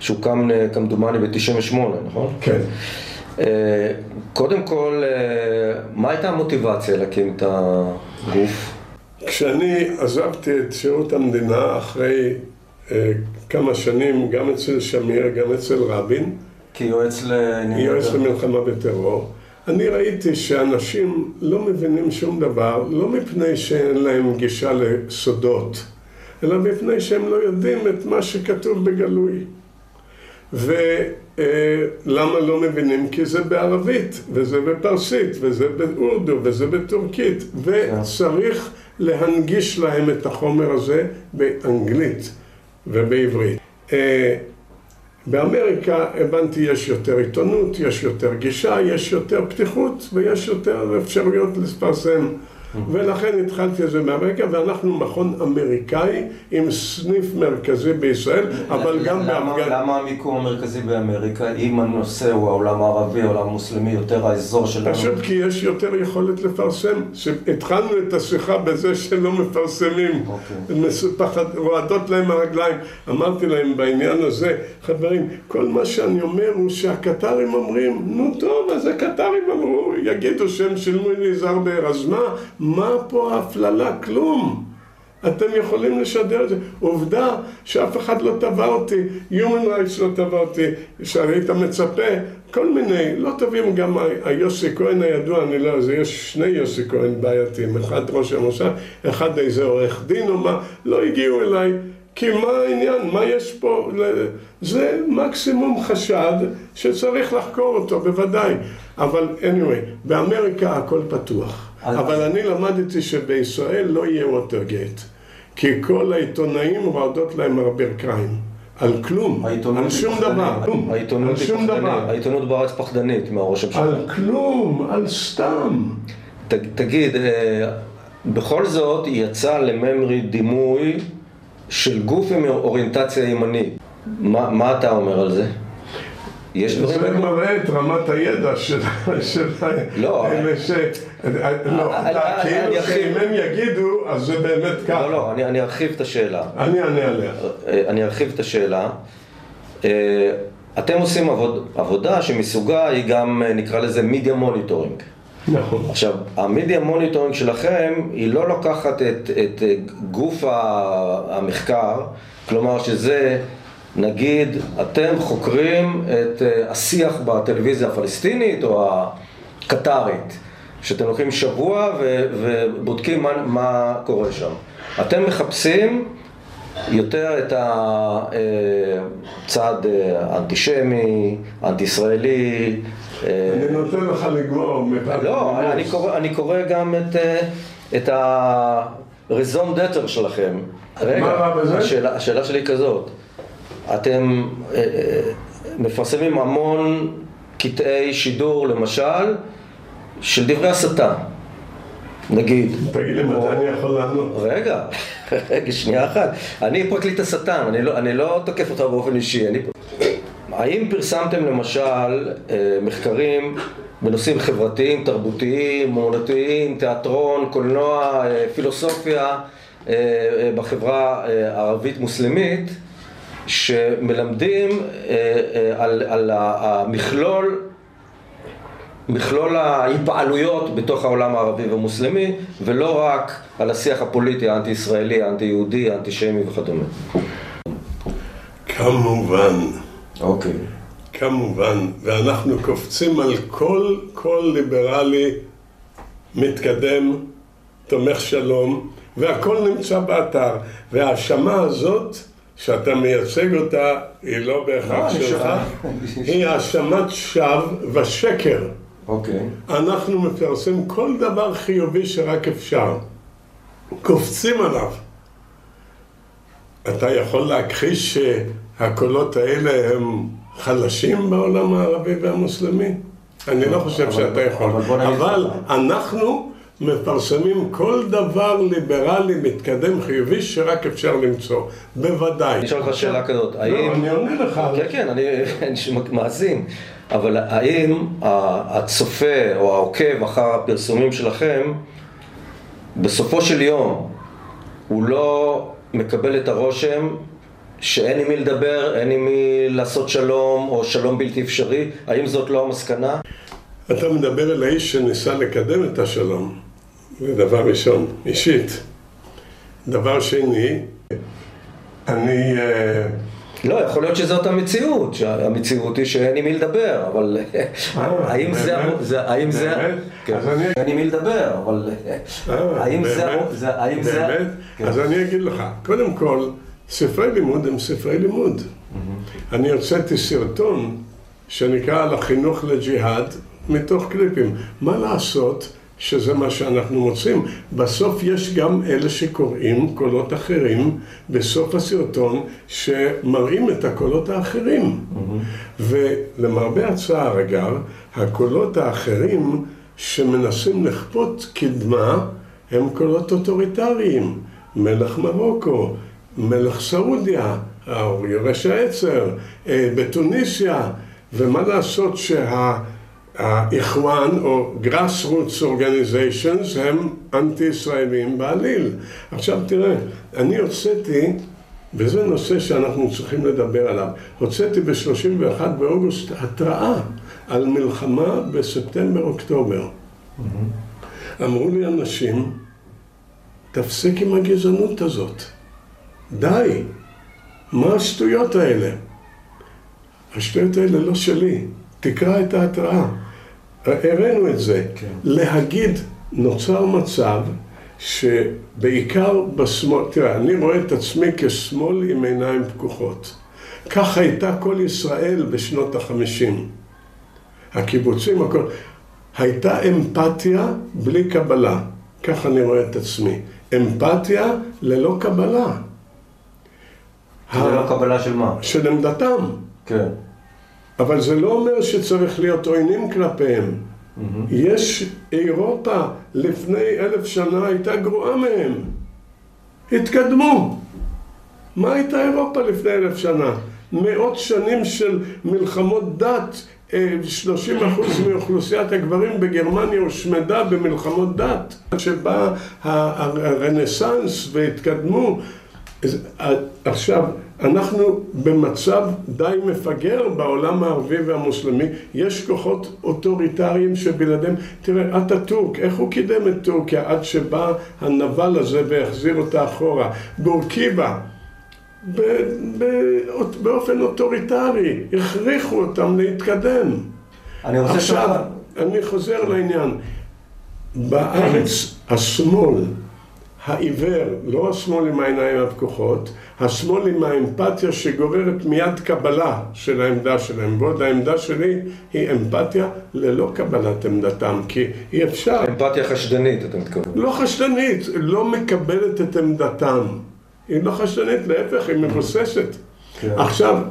[0.00, 1.76] שהוקם אה, כמדומני ב-98,
[2.06, 2.34] נכון?
[2.40, 2.60] כן.
[3.40, 3.92] אה,
[4.32, 5.02] קודם כל,
[5.94, 8.74] מה הייתה המוטיבציה להקים את הגוף?
[9.26, 12.34] כשאני עזבתי את שירות המדינה אחרי
[12.90, 13.12] אה,
[13.50, 16.36] כמה שנים, גם אצל שמיר, גם אצל רבין,
[16.74, 17.82] כיועץ לענייני...
[17.82, 19.30] יועץ למלחמה בטרור,
[19.68, 25.84] אני ראיתי שאנשים לא מבינים שום דבר, לא מפני שאין להם גישה לסודות,
[26.42, 29.32] אלא מפני שהם לא יודעים את מה שכתוב בגלוי.
[30.52, 33.08] ולמה לא מבינים?
[33.08, 41.06] כי זה בערבית, וזה בפרסית, וזה באורדו, וזה בטורקית, וצריך להנגיש להם את החומר הזה
[41.32, 42.30] באנגלית
[42.86, 43.58] ובעברית.
[45.26, 52.28] באמריקה הבנתי יש יותר עיתונות, יש יותר גישה, יש יותר פתיחות ויש יותר אפשרויות לפרסם
[52.90, 59.68] ולכן התחלתי את זה מאמריקה, ואנחנו מכון אמריקאי עם סניף מרכזי בישראל, אבל גם באפגן...
[59.70, 64.94] למה המיקום המרכזי באמריקה, אם הנושא הוא העולם הערבי, העולם המוסלמי, יותר האזור שלנו?
[64.94, 67.00] פשוט כי יש יותר יכולת לפרסם.
[67.48, 70.24] התחלנו את השיחה בזה שלא מפרסמים,
[71.16, 72.76] פחד, רועדות להם הרגליים.
[73.08, 78.86] אמרתי להם בעניין הזה, חברים, כל מה שאני אומר הוא שהקטרים אומרים, נו טוב, אז
[78.86, 82.22] הקטרים אמרו, יגידו שהם שילמו לי זר באר, אז מה?
[82.64, 83.96] מה פה ההפללה?
[84.02, 84.64] כלום.
[85.26, 86.56] אתם יכולים לשדר את זה.
[86.80, 89.00] עובדה שאף אחד לא תבע אותי,
[89.32, 90.66] Human Rights לא תבע אותי,
[91.02, 92.02] שהיית מצפה,
[92.50, 97.20] כל מיני, לא טובים גם היוסי כהן הידוע, אני לא, זה יש שני יוסי כהן
[97.20, 98.70] בעייתיים, אחד ראש המוסד,
[99.08, 101.72] אחד איזה עורך דין או מה, לא הגיעו אליי,
[102.14, 103.90] כי מה העניין, מה יש פה,
[104.62, 106.36] זה מקסימום חשד
[106.74, 108.54] שצריך לחקור אותו, בוודאי,
[108.98, 111.63] אבל anyway, באמריקה הכל פתוח.
[111.84, 115.00] אבל אני למדתי שבישראל לא יהיה ווטרגייט,
[115.56, 118.54] כי כל העיתונאים רועדות להם הרבה קריים.
[118.80, 120.58] על כלום, על שום דבר,
[121.28, 122.04] על שום דבר.
[122.08, 123.82] העיתונות בארץ פחדנית מהראש הממשלה.
[123.82, 125.88] על כלום, על סתם.
[126.74, 127.70] תגיד, אה,
[128.26, 130.96] בכל זאת יצא לממרי דימוי
[131.68, 133.78] של גוף עם אוריינטציה ימנית.
[134.20, 135.46] מה אתה אומר על זה?
[136.54, 137.00] יש דברים...
[137.00, 138.80] זה מראה את רמת הידע של
[139.96, 140.26] לא.
[140.26, 140.70] אלה ש...
[141.64, 141.92] לא,
[142.42, 145.00] כאילו שאם הם יגידו, אז זה באמת ככה.
[145.06, 146.42] לא, לא, אני ארחיב את השאלה.
[146.58, 147.30] אני אענה עליה.
[147.66, 148.88] אה, אני ארחיב את השאלה.
[149.84, 149.90] אה,
[150.78, 151.30] אתם עושים
[151.74, 155.02] עבודה שמסוגה היא גם, אה, נקרא לזה, media monitoring.
[155.48, 155.86] נכון.
[155.90, 159.62] עכשיו, ה media monitoring שלכם היא לא לוקחת את, את
[160.10, 160.44] גוף
[161.30, 162.00] המחקר,
[162.48, 163.38] כלומר שזה
[163.96, 164.48] נגיד,
[164.80, 168.90] אתם חוקרים את אה, השיח בטלוויזיה הפלסטינית או
[169.66, 170.38] הקטרית,
[170.82, 174.50] שאתם לוקחים שבוע ו- ובודקים מה, מה קורה שם.
[175.00, 176.08] אתם מחפשים
[176.88, 177.52] יותר את
[179.46, 182.76] הצד אה, האנטישמי, האנטי-ישראלי.
[183.26, 184.88] אה, אני נותן לך לגמור.
[185.22, 187.16] לא, אני קורא, אני קורא גם את,
[187.96, 188.08] את
[189.30, 190.58] הרזון דטר שלכם.
[191.56, 191.78] בזה?
[191.78, 193.10] השאלה, השאלה שלי היא כזאת.
[193.94, 195.20] אתם אה, אה,
[195.78, 197.12] מפרסמים המון
[197.58, 199.34] קטעי שידור, למשל,
[200.20, 201.14] של דברי הסתה.
[202.30, 202.72] נגיד.
[202.92, 204.32] תגיד לי מתי אני יכול לענות.
[204.36, 204.84] רגע,
[205.50, 206.30] רגע, שנייה אחת.
[206.62, 209.48] אני פרקליט השטן, אני לא, אני לא תוקף אותך באופן אישי.
[209.48, 209.58] אני...
[210.52, 211.80] האם פרסמתם למשל
[212.50, 213.56] אה, מחקרים
[214.02, 218.24] בנושאים חברתיים, תרבותיים, אומנותיים, תיאטרון, קולנוע,
[218.54, 219.38] פילוסופיה
[220.54, 221.24] בחברה
[221.54, 222.70] הערבית-מוסלמית?
[223.46, 227.60] שמלמדים אה, אה, על, על המכלול,
[229.08, 232.32] מכלול ההתפעלויות בתוך העולם הערבי והמוסלמי,
[232.64, 236.84] ולא רק על השיח הפוליטי האנטי-ישראלי, האנטי-יהודי, האנטישמי וכדומה.
[238.66, 239.54] כמובן.
[240.20, 240.52] אוקיי.
[241.12, 245.30] כמובן, ואנחנו קופצים על כל, כל ליברלי
[246.34, 247.16] מתקדם,
[247.86, 250.56] תומך שלום, והכל נמצא באתר.
[250.92, 252.16] וההאשמה הזאת
[252.56, 255.48] שאתה מייצג אותה, היא לא בהכרח לא, שלך,
[256.16, 258.68] היא האשמת שווא ושקר.
[259.08, 259.48] אוקיי.
[259.68, 262.98] אנחנו מפרסם כל דבר חיובי שרק אפשר.
[264.02, 264.92] קופצים עליו.
[266.88, 270.28] אתה יכול להכחיש שהקולות האלה הם
[270.58, 272.94] חלשים בעולם הערבי והמוסלמי?
[273.48, 274.70] אני לא חושב שאתה יכול.
[274.88, 281.62] אבל אנחנו מפרסמים כל דבר ליברלי, מתקדם, חיובי, שרק אפשר למצוא.
[281.96, 282.58] בוודאי.
[282.58, 283.72] אני אשאל אותך שאלה כזאת, האם...
[283.72, 284.60] לא, אני עונה לך.
[284.76, 285.22] כן, כן, אני
[286.12, 286.64] מאזין.
[287.10, 291.72] אבל האם הצופה או העוקב אחר הפרסומים שלכם,
[292.96, 294.10] בסופו של יום,
[294.88, 297.08] הוא לא מקבל את הרושם
[297.80, 301.90] שאין עם מי לדבר, אין עם מי לעשות שלום, או שלום בלתי אפשרי?
[302.06, 303.20] האם זאת לא המסקנה?
[303.90, 306.58] אתה מדבר אל האיש שניסה לקדם את השלום.
[307.20, 308.80] זה דבר ראשון, אישית.
[309.88, 310.80] דבר שני,
[312.08, 312.58] אני...
[312.58, 313.06] אה,
[313.64, 317.64] לא, יכול להיות שזאת המציאות, שהמציאות היא שאין עם מי לדבר, אבל אה,
[317.96, 318.76] האם זה...
[319.20, 319.74] האם זה...
[320.24, 320.38] כן.
[320.76, 323.24] אין עם מי לדבר, אבל אה, האם זה...
[323.70, 324.26] האם זה...
[324.26, 324.48] באמת?
[324.76, 324.84] כן.
[324.84, 326.48] אז אני אגיד לך, קודם כל,
[326.88, 328.62] ספרי לימוד הם ספרי לימוד.
[329.52, 330.96] אני הוצאתי סרטון
[331.48, 333.34] שנקרא על החינוך לג'יהאד
[333.68, 334.54] מתוך קליפים.
[334.80, 335.72] מה לעשות?
[335.98, 337.44] שזה מה שאנחנו מוצאים.
[337.72, 340.98] בסוף יש גם אלה שקוראים קולות אחרים
[341.30, 345.00] בסוף הסרטון שמראים את הקולות האחרים.
[345.00, 345.80] Mm-hmm.
[345.80, 347.78] ולמרבה הצער אגב,
[348.16, 349.64] הקולות האחרים
[349.96, 352.26] שמנסים לכפות קדמה
[352.70, 354.40] הם קולות אוטוריטריים.
[354.76, 355.94] מלך מרוקו,
[356.38, 357.56] מלך סעודיה,
[358.28, 359.28] יורש העצר,
[359.68, 360.90] אה, בתוניסיה,
[361.32, 362.78] ומה לעשות שה...
[363.38, 368.90] האיחואן או grassroots organizations הם אנטי ישראלים בעליל.
[369.30, 369.96] עכשיו תראה,
[370.36, 371.32] אני הוצאתי,
[371.94, 374.08] וזה נושא שאנחנו צריכים לדבר עליו,
[374.38, 376.94] הוצאתי ב-31 באוגוסט התראה
[377.48, 379.88] על מלחמה בספטמבר-אוקטובר.
[381.44, 382.52] אמרו לי אנשים,
[383.72, 385.42] תפסיק עם הגזענות הזאת.
[386.32, 386.82] די.
[387.72, 388.90] מה השטויות האלה?
[390.36, 391.64] השטויות האלה לא שלי.
[392.00, 393.06] תקרא את ההתראה.
[393.86, 394.86] הראינו את זה.
[394.94, 395.06] כן.
[395.24, 395.98] להגיד,
[396.32, 397.40] נוצר מצב
[397.98, 403.34] שבעיקר בשמאל, תראה, אני רואה את עצמי כשמאל עם עיניים פקוחות.
[403.90, 406.68] כך הייתה כל ישראל בשנות החמישים.
[407.74, 408.66] הקיבוצים, הכל.
[409.38, 411.80] הייתה אמפתיה בלי קבלה.
[412.22, 413.40] כך אני רואה את עצמי.
[413.76, 415.76] אמפתיה ללא קבלה.
[417.54, 418.56] ללא קבלה של מה?
[418.62, 419.44] של עמדתם.
[419.86, 420.08] כן.
[420.98, 423.72] אבל זה לא אומר שצריך להיות עוינים כלפיהם.
[423.72, 424.22] Mm-hmm.
[424.50, 426.00] יש אירופה
[426.34, 428.72] לפני אלף שנה הייתה גרועה מהם.
[429.92, 430.80] התקדמו.
[431.76, 433.54] מה הייתה אירופה לפני אלף שנה?
[433.92, 436.56] מאות שנים של מלחמות דת,
[437.22, 441.74] 30 אה, אחוז מאוכלוסיית הגברים בגרמניה הושמדה במלחמות דת.
[441.98, 445.40] שבה הרנסאנס והתקדמו.
[446.84, 447.24] עכשיו,
[447.64, 451.84] אנחנו במצב די מפגר בעולם הערבי והמוסלמי,
[452.14, 458.82] יש כוחות אוטוריטריים שבלעדיהם, תראה, אטאטורק, איך הוא קידם את טורקיה עד שבא הנבל הזה
[458.88, 460.10] והחזיר אותה אחורה?
[460.38, 461.18] בורקיבה,
[463.62, 466.90] באופן אוטוריטרי, הכריחו אותם להתקדם.
[467.64, 468.40] אני עכשיו,
[468.76, 469.90] אני חוזר לעניין.
[470.94, 472.84] בארץ השמאל
[473.66, 480.82] העיוור, לא השמאל עם העיניים הפקוחות, השמאל עם האמפתיה שגוררת מיד קבלה של העמדה שלהם,
[480.82, 481.80] ועוד העמדה שלי
[482.12, 485.64] היא אמפתיה ללא קבלת עמדתם, כי אי אפשר...
[485.68, 487.12] אמפתיה חשדנית, אתה מתכוון.
[487.14, 490.06] לא חשדנית, לא מקבלת את עמדתם.
[490.68, 492.76] היא לא חשדנית, להפך, היא מבוססת.
[493.20, 493.30] כן.
[493.36, 493.82] עכשיו,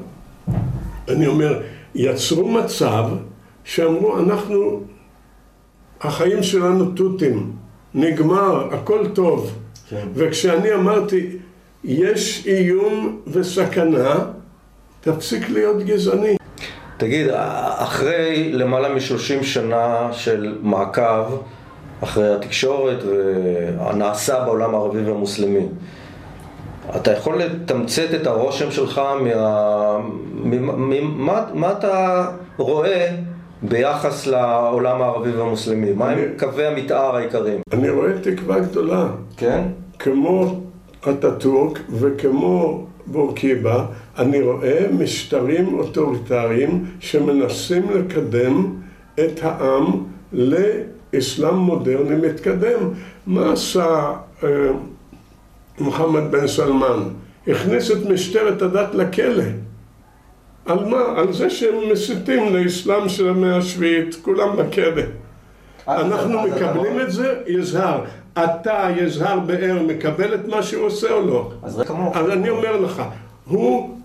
[1.07, 1.61] אני אומר,
[1.95, 3.05] יצרו מצב
[3.63, 4.83] שאמרו, אנחנו,
[6.01, 7.51] החיים שלנו תותים,
[7.93, 9.62] נגמר, הכל טוב.
[9.89, 10.07] כן.
[10.13, 11.37] וכשאני אמרתי,
[11.83, 14.15] יש איום וסכנה,
[15.01, 16.37] תפסיק להיות גזעני.
[16.97, 17.27] תגיד,
[17.77, 21.25] אחרי למעלה משלושים שנה של מעקב
[22.03, 25.67] אחרי התקשורת והנעשה בעולם הערבי והמוסלמי,
[26.95, 29.97] אתה יכול לתמצת את הרושם שלך מה...
[30.43, 32.27] ממה, מה אתה
[32.57, 33.15] רואה
[33.63, 35.93] ביחס לעולם הערבי והמוסלמי?
[35.93, 37.61] מה הם קווי המתאר העיקריים?
[37.73, 39.07] אני רואה תקווה גדולה.
[39.37, 39.61] כן?
[39.99, 40.61] כמו
[41.09, 43.85] אטאטורק וכמו בורקיבה,
[44.17, 48.73] אני רואה משטרים אוטוריטריים שמנסים לקדם
[49.15, 49.85] את העם
[50.33, 52.79] לאסלאם מודרני מתקדם.
[53.27, 54.49] מה עשה אה,
[55.79, 57.03] מוחמד בן סלמן?
[57.47, 59.43] הכניס את משטרת הדת לכלא.
[60.65, 61.01] על מה?
[61.17, 65.01] על זה שהם מסיתים לאסלאם של המאה השביעית, כולם בכלא.
[65.87, 68.03] אנחנו מקבלים את זה, יזהר.
[68.33, 71.51] אתה, יזהר באר, מקבל את מה שהוא עושה או לא?
[71.63, 73.03] אז אני אומר לך,
[73.45, 73.97] הוא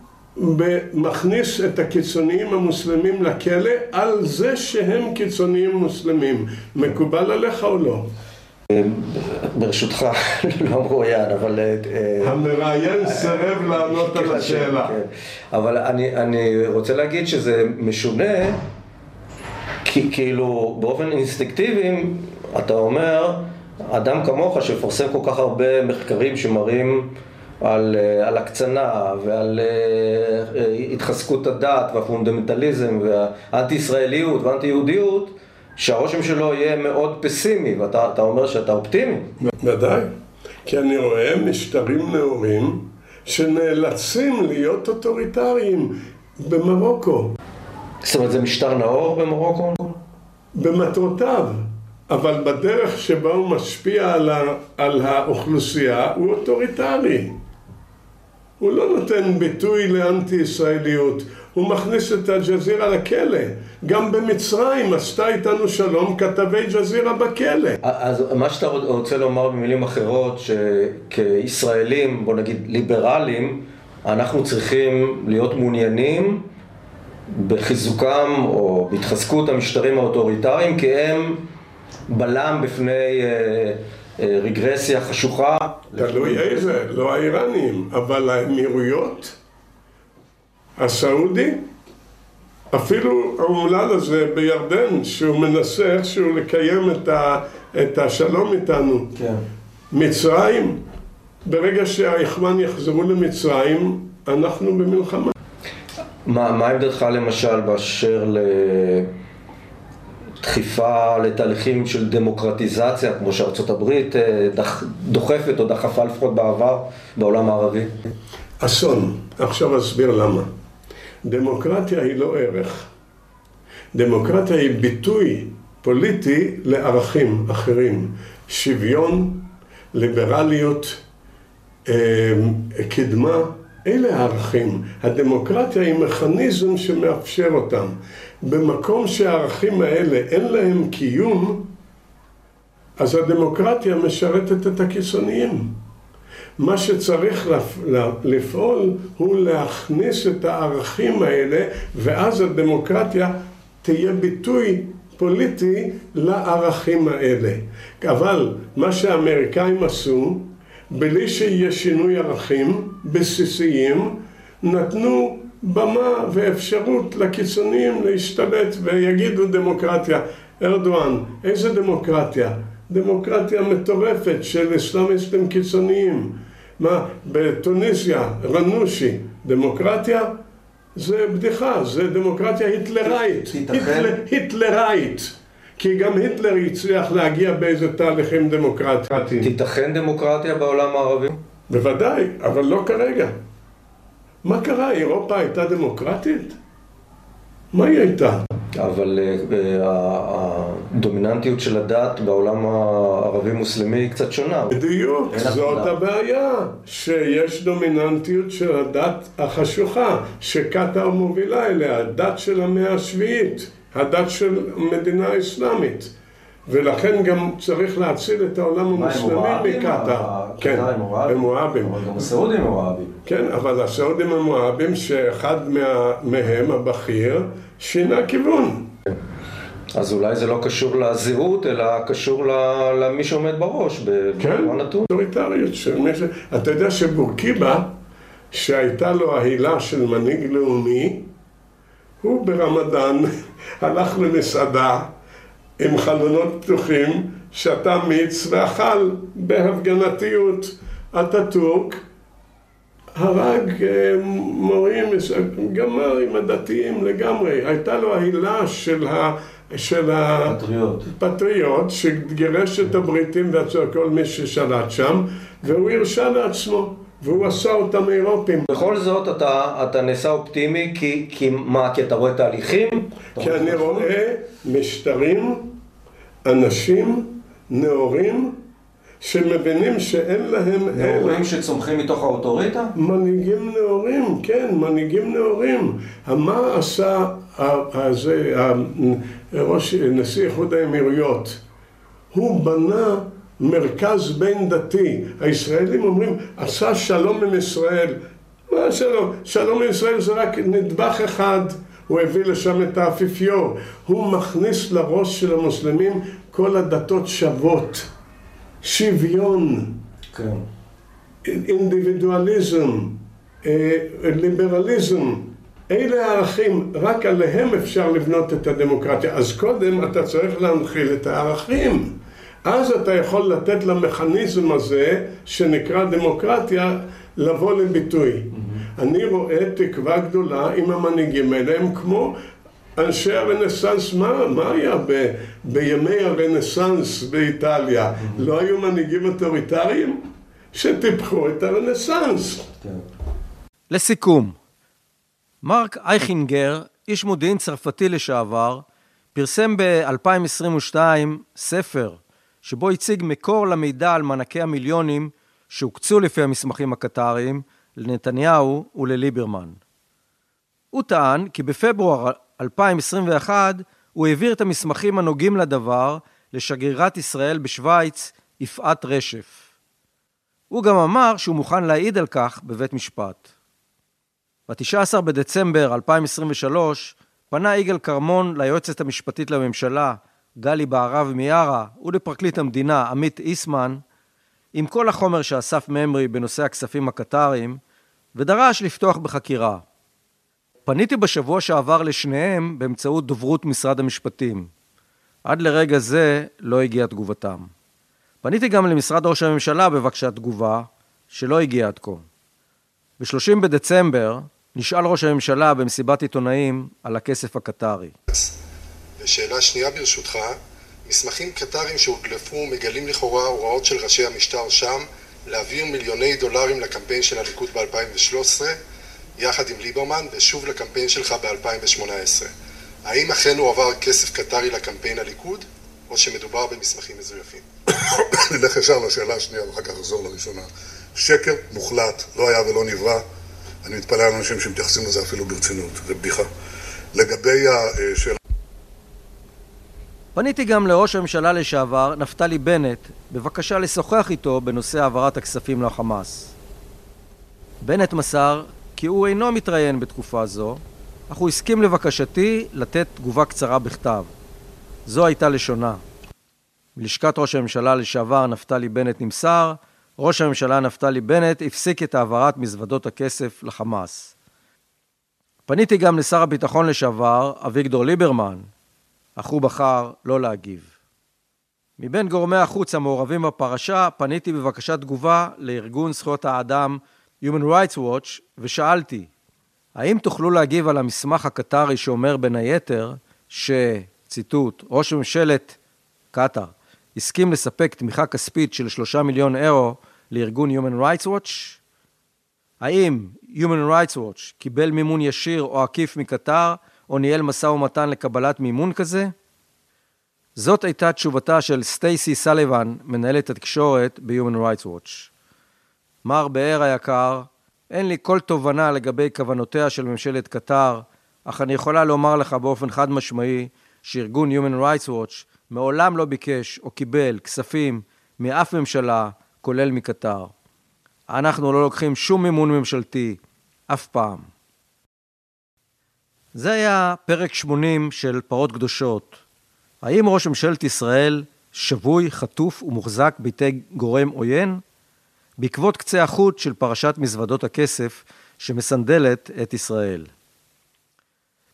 [0.95, 6.47] מכניס את הקיצוניים המוסלמים לכלא על זה שהם קיצוניים מוסלמים.
[6.77, 8.05] מקובל עליך או לא?
[9.59, 10.07] ברשותך,
[10.71, 11.59] לא מרואיין, אבל...
[11.59, 14.89] אה, המראיין סירב לענות על השאלה.
[14.89, 15.01] כן.
[15.57, 18.35] אבל אני, רוצה להגיד שזה משונה,
[19.85, 22.05] כי כאילו באופן אינסטינקטיבי,
[22.59, 23.37] אתה אומר,
[23.91, 27.09] אדם כמוך שמפרסם כל כך הרבה מחקרים שמראים
[27.61, 35.31] על, אה, על הקצנה ועל אה, אה, התחזקות הדת והפונדמנטליזם והאנטי-ישראליות והאנטי-יהודיות,
[35.79, 39.17] שהרושם שלו יהיה מאוד פסימי, ואתה אתה אומר שאתה אופטימי.
[39.65, 40.01] ודאי,
[40.65, 42.81] כי אני רואה משטרים נאורים
[43.25, 45.93] שנאלצים להיות אוטוריטריים
[46.49, 47.31] במרוקו,
[48.03, 49.75] זאת אומרת, זה משטר נאור במרוקו?
[50.55, 51.47] במטרותיו,
[52.11, 54.43] אבל בדרך שבה הוא משפיע על, ה,
[54.77, 57.31] על האוכלוסייה הוא אוטוריטרי.
[58.59, 61.23] הוא לא נותן ביטוי לאנטי-ישראליות,
[61.55, 63.39] הוא מכניס את אל-ג'זירה לכלא.
[63.87, 67.71] גם במצרים עשתה איתנו שלום כתבי ג'זירה בכלא.
[67.83, 73.63] אז מה שאתה רוצה לומר במילים אחרות, שכישראלים, בוא נגיד ליברלים,
[74.07, 76.43] אנחנו צריכים להיות מעוניינים
[77.47, 81.37] בחיזוקם או בהתחזקות המשטרים האוטוריטריים, כי הם
[82.09, 83.73] בלם בפני אה,
[84.21, 85.57] אה, רגרסיה חשוכה.
[85.97, 89.37] תלוי איזה, לא האיראנים, אבל האמירויות,
[90.79, 91.51] הסעודי,
[92.75, 97.41] אפילו האומלל הזה בירדן, שהוא מנסה איכשהו לקיים את, ה,
[97.83, 99.07] את השלום איתנו.
[99.19, 99.35] כן.
[99.93, 100.79] מצרים,
[101.47, 105.31] ברגע שהיחמן יחזרו למצרים, אנחנו במלחמה.
[106.27, 108.33] מה, מה עמדתך למשל באשר
[110.41, 116.83] לדחיפה לתהליכים של דמוקרטיזציה, כמו שארצות הברית אה, דח, דוחפת או דחפה לפחות בעבר
[117.17, 117.85] בעולם הערבי?
[118.59, 119.17] אסון.
[119.39, 120.43] עכשיו אסביר למה.
[121.29, 122.87] דמוקרטיה היא לא ערך.
[123.97, 125.45] דמוקרטיה היא ביטוי
[125.83, 128.11] פוליטי לערכים אחרים.
[128.49, 129.41] שוויון,
[129.95, 130.97] ליברליות,
[131.89, 132.33] אה,
[132.89, 133.37] קדמה,
[133.87, 134.83] אלה הערכים.
[135.03, 137.87] הדמוקרטיה היא מכניזם שמאפשר אותם.
[138.43, 141.65] במקום שהערכים האלה אין להם קיום,
[142.99, 145.69] אז הדמוקרטיה משרתת את הקיצוניים.
[146.59, 147.49] מה שצריך
[148.25, 151.65] לפעול הוא להכניס את הערכים האלה,
[151.97, 153.33] ואז הדמוקרטיה
[153.83, 154.83] תהיה ביטוי
[155.17, 157.53] פוליטי לערכים האלה.
[158.05, 160.39] אבל מה שהאמריקאים עשו,
[160.91, 164.15] בלי שיהיה שינוי ערכים בסיסיים,
[164.63, 170.21] נתנו במה ואפשרות לקיצוניים להשתלט ויגידו דמוקרטיה.
[170.63, 172.53] ארדואן, איזה דמוקרטיה?
[172.91, 176.33] דמוקרטיה מטורפת של אסלאמיסטים קיצוניים.
[176.81, 179.17] מה, בתוניסיה, רנושי,
[179.47, 180.23] דמוקרטיה?
[180.97, 183.49] זה בדיחה, זה דמוקרטיה היטלראית.
[183.55, 185.21] היטל, היטלראית.
[185.79, 189.43] כי גם היטלר הצליח להגיע באיזה תהליכים דמוקרטיים.
[189.43, 191.29] תיתכן דמוקרטיה בעולם הערבי?
[191.71, 193.29] בוודאי, אבל לא כרגע.
[194.45, 194.93] מה קרה?
[194.93, 196.55] אירופה הייתה דמוקרטית?
[197.73, 198.41] מה היא הייתה?
[198.77, 199.19] אבל
[200.95, 204.65] הדומיננטיות של הדת בעולם הערבי-מוסלמי היא קצת שונה.
[204.65, 206.51] בדיוק, זאת הבעיה,
[206.85, 215.39] שיש דומיננטיות של הדת החשוכה, שקטאר מובילה אליה, הדת של המאה השביעית, הדת של מדינה
[215.39, 216.11] אסלאמית.
[216.71, 220.45] ולכן גם צריך להציל את העולם המוסלמי מקטאר.
[220.61, 220.81] כן,
[221.31, 221.87] הם מואבים.
[221.87, 223.07] אבל גם הסעודים הם מואבים.
[223.25, 227.43] כן, אבל הסעודים הם מואבים שאחד מה, מהם, הבכיר,
[227.79, 228.87] שינה כיוון.
[229.95, 232.47] אז אולי זה לא קשור לזהות, אלא קשור
[233.01, 234.07] למי שעומד בראש,
[234.39, 235.05] כן, נתון.
[235.11, 236.23] אוטוריטריות של מי ש...
[236.57, 237.79] אתה יודע שבורקיבה,
[238.51, 241.23] שהייתה לו ההילה של מנהיג לאומי,
[242.23, 243.23] הוא ברמדאן
[243.81, 245.01] הלך למסעדה
[245.81, 250.79] עם חלונות פתוחים, שתה מיץ ואכל בהפגנתיות.
[251.15, 251.97] אטאטורק
[253.17, 255.07] הרג אה, מורים,
[255.73, 257.67] גמר עם הדתיים לגמרי.
[257.67, 259.37] הייתה לו ההילה של ה...
[259.77, 265.23] של הפטריוט שגירש את הבריטים וכל מי ששלט שם
[265.65, 268.65] והוא הרשה לעצמו והוא עשה אותם אירופים.
[268.71, 271.95] בכל זאת אתה, אתה נעשה אופטימי כי, כי מה?
[271.95, 272.89] כי אתה רואה תהליכים?
[273.41, 274.35] כי אני רואה
[274.73, 275.55] משטרים,
[276.49, 277.27] אנשים,
[277.71, 278.53] נאורים
[279.21, 280.89] שמבינים שאין להם...
[280.97, 282.87] נאורים שצומחים מתוך האוטוריטה?
[282.97, 285.99] מנהיגים נאורים, כן, מנהיגים נאורים.
[286.27, 287.27] מה עשה
[287.95, 288.55] הזה,
[289.53, 291.61] ראש, נשיא איחוד האמירויות?
[292.35, 293.19] הוא בנה
[293.61, 295.21] מרכז בין דתי.
[295.41, 298.15] הישראלים אומרים, עשה שלום עם ישראל.
[298.73, 299.33] מה שלום?
[299.45, 301.61] שלום עם ישראל זה רק נדבך אחד.
[302.09, 303.77] הוא הביא לשם את האפיפיור.
[304.07, 308.07] הוא מכניס לראש של המוסלמים כל הדתות שוות.
[308.83, 309.93] שוויון.
[310.37, 310.57] כן.
[311.47, 312.99] אינדיבידואליזם.
[313.67, 313.91] אה,
[314.23, 315.35] ליברליזם.
[315.91, 319.35] אלה הערכים, רק עליהם אפשר לבנות את הדמוקרטיה.
[319.35, 322.13] אז קודם אתה צריך להנחיל את הערכים.
[322.65, 326.99] אז אתה יכול לתת למכניזם הזה, שנקרא דמוקרטיה,
[327.37, 328.33] לבוא לביטוי.
[328.99, 332.37] אני רואה תקווה גדולה עם המנהיגים האלה, הם כמו
[332.99, 335.33] אנשי הרנסאנס, מה, מה היה ב,
[335.65, 338.13] בימי הרנסאנס באיטליה?
[338.13, 338.43] Mm-hmm.
[338.43, 340.21] לא היו מנהיגים אוטוריטריים
[340.73, 342.61] שטיפחו את הרנסאנס.
[342.83, 342.99] כן.
[343.91, 344.53] לסיכום,
[345.63, 348.81] מרק אייכינגר, איש מודיעין צרפתי לשעבר,
[349.33, 350.97] פרסם ב-2022
[351.57, 352.15] ספר
[352.63, 355.31] שבו הציג מקור למידע על מענקי המיליונים
[355.69, 357.63] שהוקצו לפי המסמכים הקטריים
[357.99, 359.73] לנתניהו ולליברמן.
[360.91, 363.75] הוא טען כי בפברואר 2021
[364.13, 366.19] הוא העביר את המסמכים הנוגעים לדבר
[366.53, 369.79] לשגרירת ישראל בשוויץ, יפעת רשף.
[370.69, 373.49] הוא גם אמר שהוא מוכן להעיד על כך בבית משפט.
[374.69, 377.15] ב-19 בדצמבר 2023
[377.51, 380.15] פנה יגאל כרמון ליועצת המשפטית לממשלה,
[380.59, 383.99] גלי בהרב מיארה, ולפרקליט המדינה, עמית איסמן,
[384.73, 387.79] עם כל החומר שאסף ממרי בנושא הכספים הקטריים,
[388.39, 389.79] ודרש לפתוח בחקירה.
[390.85, 394.67] פניתי בשבוע שעבר לשניהם באמצעות דוברות משרד המשפטים.
[395.45, 397.59] עד לרגע זה לא הגיעה תגובתם.
[398.41, 400.83] פניתי גם למשרד ראש הממשלה בבקשת תגובה,
[401.29, 402.11] שלא הגיעה עד כה.
[403.21, 404.41] ב-30 בדצמבר
[404.77, 408.11] נשאל ראש הממשלה במסיבת עיתונאים על הכסף הקטרי.
[409.21, 410.39] ושאלה שנייה ברשותך,
[411.09, 414.99] מסמכים קטריים שהודלפו מגלים לכאורה הוראות של ראשי המשטר שם
[415.49, 418.63] להעביר מיליוני דולרים לקמפיין של הליכוד ב-2013
[419.39, 422.45] יחד עם ליברמן ושוב לקמפיין שלך ב-2018.
[423.05, 425.65] האם אכן הועבר כסף קטרי לקמפיין הליכוד
[426.11, 427.61] או שמדובר במסמכים מזויפים?
[428.51, 430.63] נלך ישר לשאלה השנייה ואחר כך נחזור לראשונה.
[431.15, 433.21] שקר מוחלט, לא היה ולא נברא.
[433.87, 436.43] אני מתפלא על אנשים שמתייחסים לזה אפילו ברצינות, זה בדיחה.
[437.15, 438.38] לגבי השאלה...
[440.41, 442.99] פניתי גם לראש הממשלה לשעבר, נפתלי בנט,
[443.33, 446.55] בבקשה לשוחח איתו בנושא העברת הכספים לחמאס.
[447.83, 448.65] בנט מסר
[448.97, 450.77] כי הוא אינו מתראיין בתקופה זו,
[451.29, 454.25] אך הוא הסכים לבקשתי לתת תגובה קצרה בכתב.
[455.07, 455.95] זו הייתה לשונה.
[456.97, 459.75] מלשכת ראש הממשלה לשעבר נפתלי בנט נמסר
[460.19, 464.37] ראש הממשלה נפתלי בנט הפסיק את העברת מזוודות הכסף לחמאס.
[465.67, 468.59] פניתי גם לשר הביטחון לשעבר, אביגדור ליברמן,
[469.41, 470.97] אך הוא בחר לא להגיב.
[471.99, 476.99] מבין גורמי החוץ המעורבים בפרשה, פניתי בבקשת תגובה לארגון זכויות האדם
[477.45, 479.27] Human Rights Watch ושאלתי,
[479.95, 483.15] האם תוכלו להגיב על המסמך הקטרי שאומר בין היתר
[483.49, 483.71] ש,
[484.29, 485.77] ציטוט, ראש ממשלת
[486.31, 486.67] קטאר
[487.17, 489.95] הסכים לספק תמיכה כספית של שלושה מיליון אירו
[490.31, 491.51] לארגון Human Rights Watch?
[492.81, 496.75] האם Human Rights Watch קיבל מימון ישיר או עקיף מקטר,
[497.11, 499.29] או ניהל משא ומתן לקבלת מימון כזה?
[500.55, 505.11] זאת הייתה תשובתה של סטייסי סליבן, מנהלת התקשורת ב-Human Rights Watch.
[506.25, 507.43] מר באר היקר,
[507.91, 511.01] אין לי כל תובנה לגבי כוונותיה של ממשלת קטר,
[511.45, 513.69] אך אני יכולה לומר לך באופן חד משמעי
[514.03, 518.01] שארגון Human Rights Watch מעולם לא ביקש או קיבל כספים
[518.41, 519.31] מאף ממשלה
[519.61, 520.47] כולל מקטר.
[521.29, 523.37] אנחנו לא לוקחים שום מימון ממשלתי,
[523.87, 524.58] אף פעם.
[526.59, 529.37] זה היה פרק 80 של פרות קדושות.
[530.03, 534.81] האם ראש ממשלת ישראל שבוי, חטוף ומוחזק בידי גורם עוין?
[535.59, 538.25] בעקבות קצה החוט של פרשת מזוודות הכסף
[538.59, 540.27] שמסנדלת את ישראל.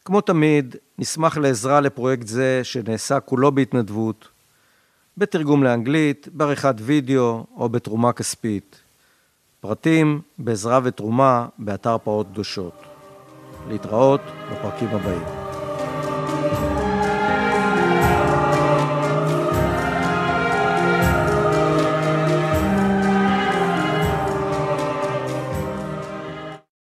[0.05, 4.29] כמו תמיד, נשמח לעזרה לפרויקט זה שנעשה כולו בהתנדבות,
[5.17, 8.81] בתרגום לאנגלית, בעריכת וידאו או בתרומה כספית.
[9.61, 12.94] פרטים בעזרה ותרומה באתר פרות קדושות.
[13.69, 14.21] להתראות
[14.53, 15.54] בפרקים הבאים.